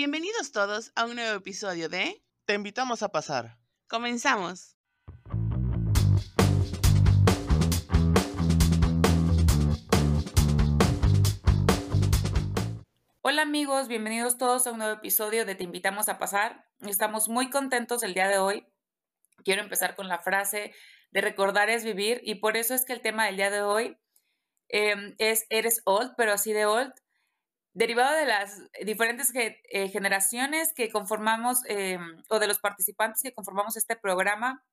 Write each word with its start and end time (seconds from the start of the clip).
Bienvenidos 0.00 0.52
todos 0.52 0.92
a 0.94 1.06
un 1.06 1.16
nuevo 1.16 1.36
episodio 1.36 1.88
de 1.88 2.22
Te 2.44 2.54
invitamos 2.54 3.02
a 3.02 3.08
pasar. 3.08 3.58
Comenzamos. 3.88 4.76
Hola 13.22 13.42
amigos, 13.42 13.88
bienvenidos 13.88 14.38
todos 14.38 14.68
a 14.68 14.70
un 14.70 14.78
nuevo 14.78 14.92
episodio 14.92 15.44
de 15.44 15.56
Te 15.56 15.64
invitamos 15.64 16.08
a 16.08 16.20
pasar. 16.20 16.68
Estamos 16.86 17.28
muy 17.28 17.50
contentos 17.50 18.04
el 18.04 18.14
día 18.14 18.28
de 18.28 18.38
hoy. 18.38 18.68
Quiero 19.42 19.62
empezar 19.62 19.96
con 19.96 20.06
la 20.06 20.20
frase 20.20 20.72
de 21.10 21.20
recordar 21.22 21.70
es 21.70 21.82
vivir 21.82 22.20
y 22.22 22.36
por 22.36 22.56
eso 22.56 22.72
es 22.72 22.84
que 22.84 22.92
el 22.92 23.00
tema 23.00 23.26
del 23.26 23.34
día 23.34 23.50
de 23.50 23.62
hoy 23.62 23.98
em, 24.68 25.16
es 25.18 25.44
eres 25.50 25.82
old, 25.86 26.14
pero 26.16 26.34
así 26.34 26.52
de 26.52 26.66
old, 26.66 26.92
derivado 27.78 28.16
de 28.16 28.26
las 28.26 28.60
diferentes 28.84 29.32
eh, 29.34 29.88
generaciones 29.88 30.72
que 30.74 30.90
conformamos 30.90 31.60
em, 31.66 32.20
o 32.28 32.40
de 32.40 32.48
los 32.48 32.58
participantes 32.58 33.22
que 33.22 33.32
conformamos 33.32 33.76
este 33.76 33.94
programa, 33.94 34.64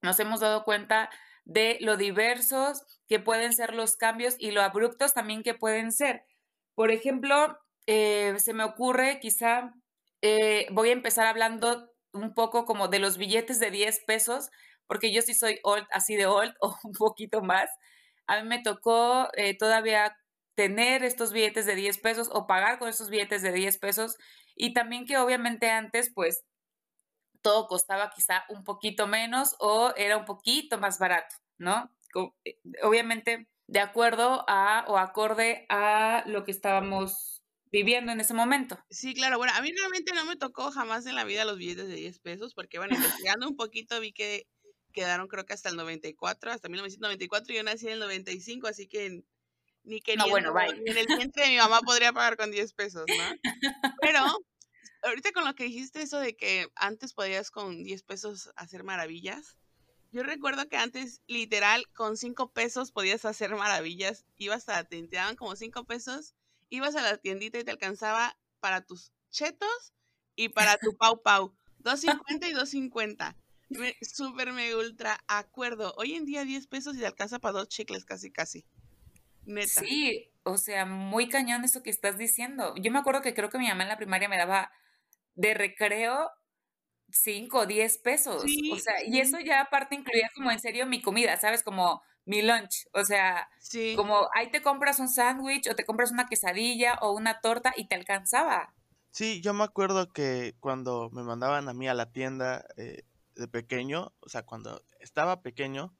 nos 0.00 0.18
hemos 0.18 0.40
dado 0.40 0.64
cuenta 0.64 1.10
de 1.44 1.76
lo 1.82 1.98
diversos 1.98 2.82
que 3.06 3.20
pueden 3.20 3.52
ser 3.52 3.74
los 3.74 3.96
cambios 3.96 4.34
y 4.38 4.50
lo 4.52 4.62
abruptos 4.62 5.12
también 5.12 5.42
que 5.42 5.52
pueden 5.52 5.92
ser. 5.92 6.24
Por 6.74 6.90
ejemplo, 6.90 7.58
eh, 7.86 8.34
se 8.38 8.54
me 8.54 8.64
ocurre 8.64 9.20
quizá, 9.20 9.74
eh, 10.22 10.68
voy 10.70 10.88
a 10.88 10.92
empezar 10.92 11.26
hablando 11.26 11.92
un 12.14 12.32
poco 12.32 12.64
como 12.64 12.88
de 12.88 12.98
los 12.98 13.18
billetes 13.18 13.60
de 13.60 13.70
10 13.70 14.04
pesos, 14.06 14.48
porque 14.86 15.12
yo 15.12 15.20
sí 15.20 15.34
soy 15.34 15.60
old, 15.64 15.86
así 15.92 16.16
de 16.16 16.24
old 16.24 16.54
o 16.62 16.74
un 16.82 16.92
poquito 16.92 17.42
más. 17.42 17.68
A 18.26 18.40
mí 18.40 18.48
me 18.48 18.62
tocó 18.62 19.28
eh, 19.36 19.54
todavía 19.58 20.16
tener 20.58 21.04
estos 21.04 21.32
billetes 21.32 21.66
de 21.66 21.76
10 21.76 21.98
pesos 21.98 22.28
o 22.32 22.48
pagar 22.48 22.80
con 22.80 22.88
estos 22.88 23.10
billetes 23.10 23.42
de 23.42 23.52
10 23.52 23.78
pesos 23.78 24.16
y 24.56 24.72
también 24.72 25.06
que 25.06 25.16
obviamente 25.16 25.70
antes 25.70 26.10
pues 26.12 26.42
todo 27.42 27.68
costaba 27.68 28.10
quizá 28.10 28.42
un 28.48 28.64
poquito 28.64 29.06
menos 29.06 29.54
o 29.60 29.94
era 29.96 30.16
un 30.16 30.24
poquito 30.24 30.76
más 30.76 30.98
barato, 30.98 31.36
¿no? 31.58 31.94
Obviamente 32.82 33.48
de 33.68 33.78
acuerdo 33.78 34.44
a 34.48 34.84
o 34.88 34.98
acorde 34.98 35.64
a 35.68 36.24
lo 36.26 36.42
que 36.42 36.50
estábamos 36.50 37.44
viviendo 37.70 38.10
en 38.10 38.18
ese 38.18 38.34
momento. 38.34 38.80
Sí, 38.90 39.14
claro. 39.14 39.38
Bueno, 39.38 39.52
a 39.54 39.62
mí 39.62 39.70
realmente 39.70 40.12
no 40.12 40.24
me 40.24 40.34
tocó 40.34 40.72
jamás 40.72 41.06
en 41.06 41.14
la 41.14 41.22
vida 41.22 41.44
los 41.44 41.56
billetes 41.56 41.86
de 41.86 41.94
10 41.94 42.18
pesos, 42.18 42.52
porque 42.54 42.78
bueno, 42.78 42.96
investigando 43.30 43.46
un 43.46 43.54
poquito 43.54 44.00
vi 44.00 44.12
que 44.12 44.48
quedaron 44.92 45.28
creo 45.28 45.46
que 45.46 45.52
hasta 45.52 45.68
el 45.68 45.76
94, 45.76 46.50
hasta 46.50 46.68
1994, 46.68 47.54
yo 47.54 47.62
nací 47.62 47.86
en 47.86 47.92
el 47.92 48.00
95, 48.00 48.66
así 48.66 48.88
que 48.88 49.22
ni 49.84 50.00
que 50.00 50.16
no, 50.16 50.28
bueno, 50.28 50.52
ni 50.52 50.90
en 50.90 50.98
el 50.98 51.06
vientre 51.06 51.44
de 51.44 51.50
mi 51.50 51.56
mamá 51.56 51.80
podría 51.80 52.12
pagar 52.12 52.36
con 52.36 52.50
10 52.50 52.72
pesos, 52.74 53.04
¿no? 53.08 53.52
Pero 54.00 54.20
ahorita 55.02 55.32
con 55.32 55.44
lo 55.44 55.54
que 55.54 55.64
dijiste 55.64 56.02
eso 56.02 56.18
de 56.18 56.36
que 56.36 56.68
antes 56.74 57.14
podías 57.14 57.50
con 57.50 57.82
10 57.82 58.02
pesos 58.02 58.50
hacer 58.56 58.84
maravillas, 58.84 59.56
yo 60.10 60.22
recuerdo 60.22 60.68
que 60.68 60.76
antes, 60.76 61.22
literal, 61.26 61.84
con 61.94 62.16
5 62.16 62.52
pesos 62.52 62.92
podías 62.92 63.24
hacer 63.24 63.54
maravillas. 63.54 64.24
Ibas 64.36 64.68
a, 64.70 64.84
te 64.84 65.06
daban 65.06 65.36
como 65.36 65.54
5 65.54 65.84
pesos 65.84 66.34
ibas 66.70 66.96
a 66.96 67.02
la 67.02 67.16
tiendita 67.16 67.58
y 67.58 67.64
te 67.64 67.70
alcanzaba 67.70 68.36
para 68.60 68.82
tus 68.82 69.12
chetos 69.30 69.92
y 70.36 70.50
para 70.50 70.76
tu 70.78 70.96
pau 70.96 71.22
pau. 71.22 71.54
2.50 71.82 72.50
y 72.50 72.54
2.50. 72.54 73.36
Súper 74.02 74.52
me 74.52 74.74
ultra 74.74 75.22
acuerdo. 75.26 75.94
Hoy 75.96 76.14
en 76.14 76.24
día 76.24 76.44
10 76.44 76.66
pesos 76.66 76.96
y 76.96 77.00
te 77.00 77.06
alcanza 77.06 77.38
para 77.38 77.58
dos 77.58 77.68
chicles 77.68 78.04
casi 78.04 78.30
casi. 78.30 78.64
Neta. 79.48 79.80
Sí, 79.80 80.30
o 80.42 80.58
sea, 80.58 80.84
muy 80.84 81.28
cañón 81.30 81.64
eso 81.64 81.82
que 81.82 81.88
estás 81.88 82.18
diciendo. 82.18 82.74
Yo 82.76 82.92
me 82.92 82.98
acuerdo 82.98 83.22
que 83.22 83.32
creo 83.32 83.48
que 83.48 83.58
mi 83.58 83.66
mamá 83.66 83.82
en 83.84 83.88
la 83.88 83.96
primaria 83.96 84.28
me 84.28 84.36
daba 84.36 84.70
de 85.34 85.54
recreo 85.54 86.30
5 87.10 87.60
o 87.60 87.66
10 87.66 87.98
pesos. 87.98 88.44
o 88.44 88.76
sea, 88.76 88.94
y 89.06 89.20
eso 89.20 89.40
ya 89.40 89.62
aparte 89.62 89.94
incluía 89.94 90.28
como 90.34 90.50
en 90.50 90.60
serio 90.60 90.86
mi 90.86 91.00
comida, 91.00 91.38
¿sabes? 91.38 91.62
Como 91.62 92.02
mi 92.26 92.42
lunch. 92.42 92.88
O 92.92 93.04
sea, 93.04 93.48
como 93.96 94.28
ahí 94.34 94.50
te 94.50 94.60
compras 94.60 95.00
un 95.00 95.08
sándwich 95.08 95.66
o 95.70 95.74
te 95.74 95.86
compras 95.86 96.10
una 96.10 96.26
quesadilla 96.26 96.98
o 97.00 97.12
una 97.12 97.40
torta 97.40 97.72
y 97.74 97.88
te 97.88 97.94
alcanzaba. 97.94 98.74
Sí, 99.10 99.40
yo 99.40 99.54
me 99.54 99.64
acuerdo 99.64 100.12
que 100.12 100.54
cuando 100.60 101.08
me 101.10 101.22
mandaban 101.22 101.70
a 101.70 101.72
mí 101.72 101.88
a 101.88 101.94
la 101.94 102.12
tienda 102.12 102.66
eh, 102.76 103.04
de 103.34 103.48
pequeño, 103.48 104.12
o 104.20 104.28
sea, 104.28 104.42
cuando 104.42 104.84
estaba 105.00 105.40
pequeño, 105.40 105.96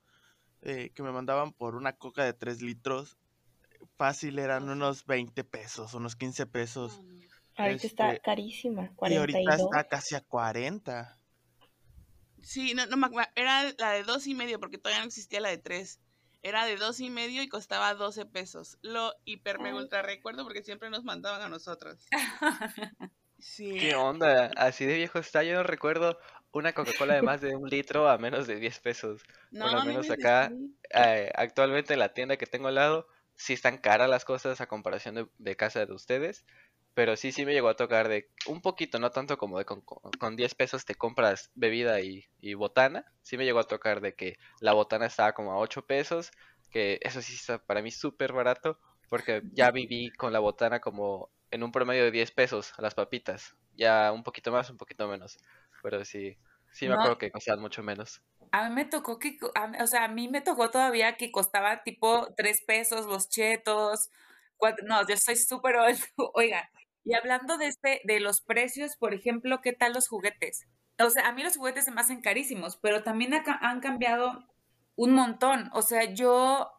eh, 0.61 0.91
que 0.95 1.03
me 1.03 1.13
mandaban 1.13 1.53
por 1.53 1.77
una 1.77 1.95
coca 1.95 2.25
de 2.25 2.35
3 2.35 2.61
litros, 2.61 3.17
fácil 3.99 4.39
eran 4.39 4.71
unos 4.71 5.05
20 5.05 5.45
pesos, 5.45 5.93
unos 5.93 6.17
15 6.17 6.47
pesos. 6.47 7.03
Ahorita 7.57 7.87
está 7.87 8.13
este, 8.13 8.23
carísima, 8.23 8.93
42. 8.95 9.11
Y 9.11 9.17
ahorita 9.19 9.57
está 9.57 9.85
casi 9.85 10.15
a 10.15 10.21
40. 10.21 11.19
Sí, 12.41 12.73
no, 12.75 12.87
no, 12.87 13.11
era 13.35 13.65
la 13.77 13.91
de 13.91 14.05
dos 14.05 14.27
y 14.29 14.35
medio 14.35 14.61
porque 14.61 14.79
todavía 14.79 15.01
no 15.01 15.09
existía 15.09 15.41
la 15.41 15.51
de 15.51 15.59
tres. 15.59 16.01
Era 16.41 16.65
de 16.65 16.77
dos 16.77 17.01
y 17.01 17.11
medio 17.11 17.43
y 17.43 17.49
costaba 17.49 17.93
12 17.95 18.25
pesos. 18.27 18.79
Lo 18.81 19.13
hiper 19.25 19.59
me 19.59 19.75
ultra 19.75 20.03
recuerdo 20.03 20.45
porque 20.45 20.63
siempre 20.63 20.89
nos 20.89 21.03
mandaban 21.03 21.43
a 21.43 21.49
nosotros. 21.49 22.07
Sí. 23.41 23.79
¿Qué 23.79 23.95
onda? 23.95 24.51
Así 24.57 24.85
de 24.85 24.97
viejo 24.97 25.21
está. 25.21 25.45
Yo 25.45 25.55
no 25.55 25.63
recuerdo 25.63 26.19
una 26.51 26.73
Coca-Cola 26.73 27.15
de 27.15 27.23
más 27.23 27.41
de 27.41 27.55
un 27.55 27.69
litro 27.69 28.09
a 28.09 28.19
menos 28.19 28.49
de 28.49 28.57
10 28.57 28.81
pesos. 28.81 29.23
No, 29.53 29.67
Por 29.67 29.75
lo 29.75 29.85
menos 29.85 30.11
acá, 30.11 30.51
eh, 30.91 31.31
actualmente 31.37 31.93
en 31.93 32.01
la 32.01 32.13
tienda 32.13 32.37
que 32.37 32.47
tengo 32.47 32.67
al 32.67 32.75
lado, 32.75 33.07
sí 33.39 33.55
están 33.55 33.79
caras 33.79 34.11
las 34.11 34.25
cosas 34.25 34.61
a 34.61 34.67
comparación 34.67 35.15
de, 35.15 35.29
de 35.39 35.57
casa 35.57 35.87
de 35.87 35.95
ustedes. 35.95 36.45
Pero 36.95 37.17
sí, 37.17 37.31
sí 37.31 37.47
me 37.47 37.53
llegó 37.53 37.69
a 37.69 37.77
tocar 37.77 38.09
de 38.09 38.29
un 38.47 38.61
poquito, 38.61 38.99
no 38.99 39.11
tanto 39.11 39.39
como 39.39 39.59
de 39.59 39.65
con, 39.65 39.83
con 39.83 40.37
10 40.37 40.55
pesos 40.57 40.85
te 40.85 40.97
compras 40.97 41.53
bebida 41.55 42.01
y, 42.01 42.25
y, 42.41 42.55
botana. 42.55 43.05
Sí 43.23 43.39
me 43.39 43.45
llegó 43.45 43.61
a 43.61 43.69
tocar 43.69 44.01
de 44.01 44.15
que 44.15 44.37
la 44.61 44.73
botana 44.73 45.07
estaba 45.07 45.33
como 45.33 45.53
a 45.53 45.59
8 45.59 45.87
pesos, 45.87 46.33
que 46.73 46.99
eso 47.03 47.23
sí 47.23 47.35
está 47.35 47.59
para 47.65 47.83
mí 47.83 47.93
súper 47.93 48.33
barato, 48.33 48.81
porque 49.09 49.43
ya 49.53 49.71
viví 49.71 50.11
con 50.11 50.33
la 50.33 50.41
botana 50.41 50.81
como 50.81 51.31
en 51.53 51.63
un 51.63 51.71
promedio 51.71 52.03
de 52.03 52.11
10 52.11 52.33
pesos 52.33 52.73
a 52.77 52.83
las 52.83 52.97
papitas. 52.97 53.55
Ya 53.77 54.11
un 54.11 54.25
poquito 54.25 54.51
más, 54.51 54.69
un 54.69 54.77
poquito 54.77 55.07
menos. 55.07 55.39
Pero 55.85 56.05
sí, 56.05 56.37
sí 56.73 56.89
me 56.89 56.95
acuerdo 56.95 57.19
que 57.19 57.31
costaban 57.31 57.61
mucho 57.61 57.85
menos. 57.85 58.21
A 58.53 58.69
mí 58.69 58.75
me 58.75 58.85
tocó 58.85 59.19
que, 59.19 59.39
o 59.81 59.87
sea, 59.87 60.05
a 60.05 60.09
mí 60.09 60.29
me 60.29 60.41
tocó 60.41 60.71
todavía 60.71 61.17
que 61.17 61.31
costaba 61.33 61.83
tipo 61.83 62.29
3 62.37 62.63
pesos 62.67 63.07
los 63.07 63.29
chetos. 63.29 64.11
no, 64.85 65.07
yo 65.07 65.17
soy 65.17 65.37
súper 65.37 65.77
Oiga, 66.35 66.71
y 67.05 67.15
hablando 67.15 67.57
de 67.59 67.67
este, 67.67 68.01
de 68.05 68.21
los 68.21 68.41
precios, 68.43 68.97
por 68.97 69.15
ejemplo, 69.15 69.61
¿qué 69.63 69.73
tal 69.73 69.93
los 69.95 70.09
juguetes? 70.09 70.67
O 71.01 71.11
sea, 71.11 71.29
a 71.29 71.33
mí 71.33 71.43
los 71.43 71.57
juguetes 71.57 71.85
se 71.85 71.91
me 71.91 72.01
hacen 72.01 72.21
carísimos, 72.21 72.77
pero 72.77 73.03
también 73.03 73.33
han 73.35 73.81
cambiado 73.81 74.45
un 74.97 75.15
montón. 75.15 75.71
O 75.73 75.83
sea, 75.83 76.13
yo 76.13 76.71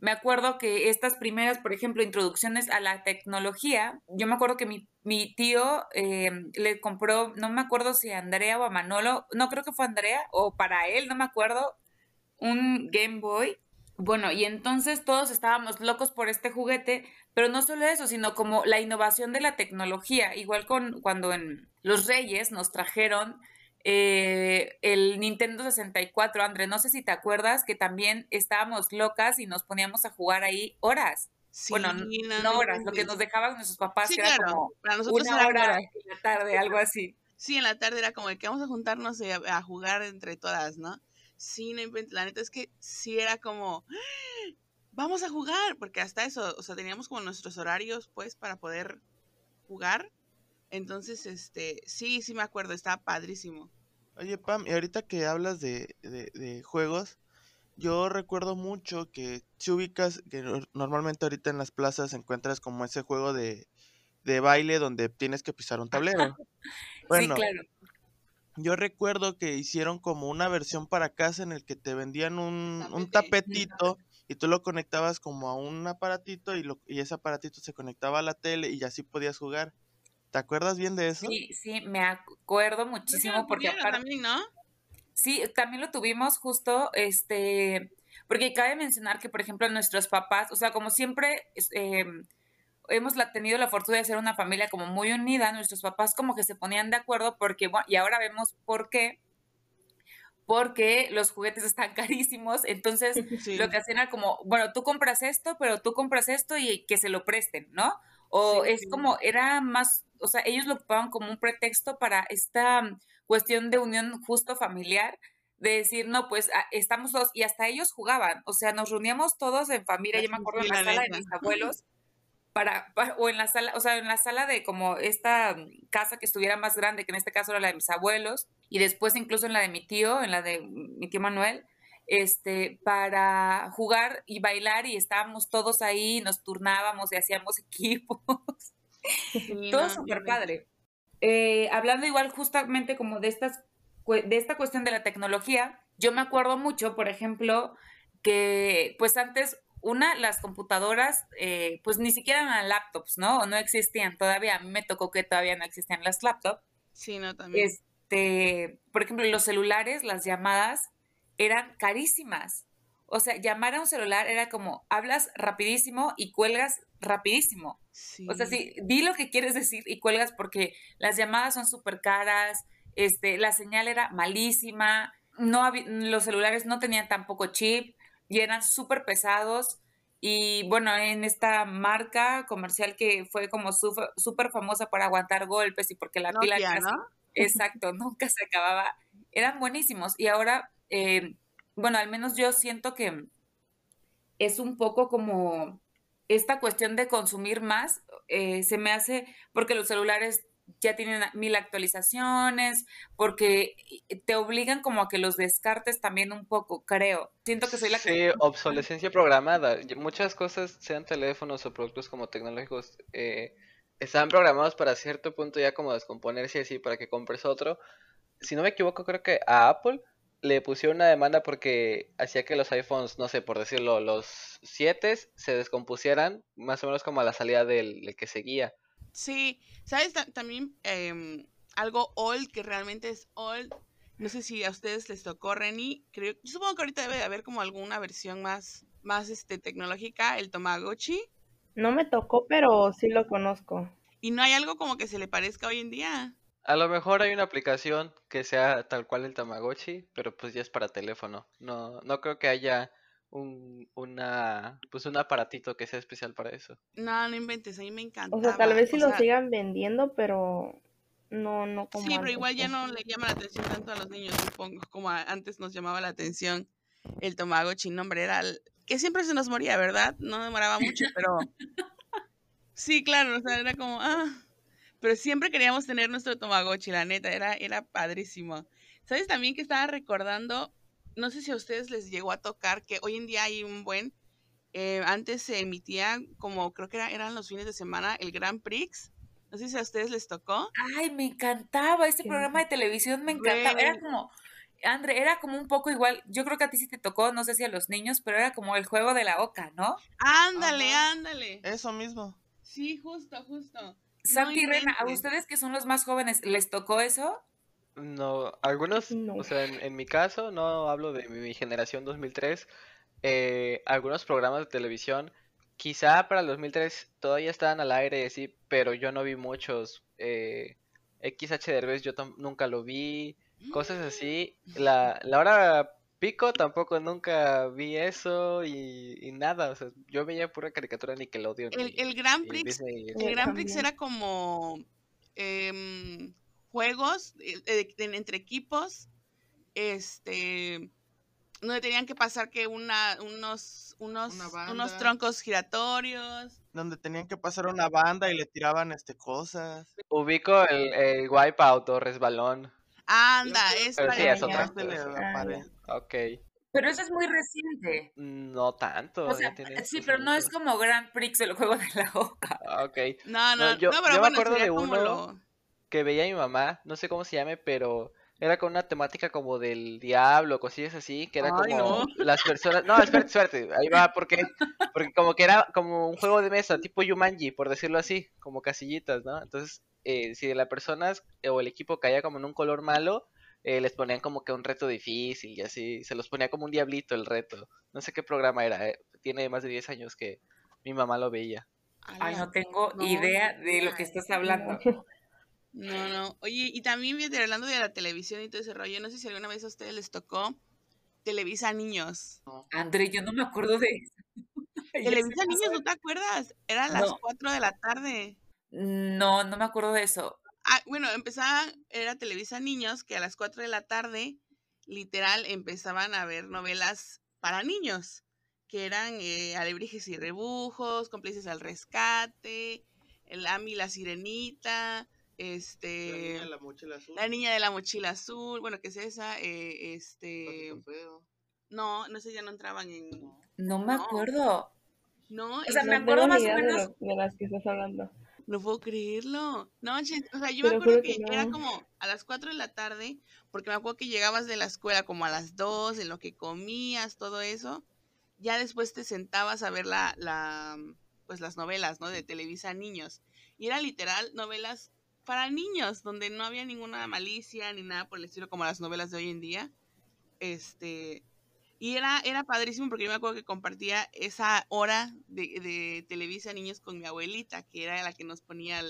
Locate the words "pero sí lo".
242.46-243.26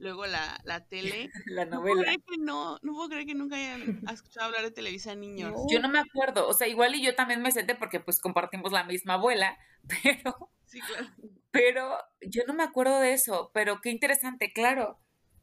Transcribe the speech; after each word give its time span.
luego 0.00 0.26
la, 0.26 0.58
la 0.64 0.84
tele. 0.86 1.30
la 1.46 1.66
novela. 1.66 2.12
No, 2.38 2.78
no, 2.82 2.92
puedo 2.94 3.08
creer 3.10 3.26
que 3.26 3.34
nunca 3.34 3.56
hayan 3.56 4.02
escuchado 4.12 4.46
hablar 4.46 4.62
de 4.62 4.70
Televisa 4.72 5.14
Niños. 5.14 5.54
Yo 5.70 5.80
no 5.80 5.88
me 5.88 6.00
acuerdo, 6.00 6.48
o 6.48 6.54
sea, 6.54 6.66
igual 6.66 6.94
y 6.94 7.02
yo 7.02 7.14
también 7.14 7.42
me 7.42 7.52
senté 7.52 7.74
porque 7.74 8.00
pues 8.00 8.18
compartimos 8.18 8.72
la 8.72 8.84
misma 8.84 9.14
abuela, 9.14 9.56
pero... 10.02 10.50
Sí, 10.64 10.80
claro. 10.80 11.08
Pero 11.52 11.98
yo 12.20 12.42
no 12.46 12.54
me 12.54 12.62
acuerdo 12.62 13.00
de 13.00 13.12
eso, 13.12 13.50
pero 13.52 13.80
qué 13.80 13.90
interesante, 13.90 14.52
claro. 14.52 14.98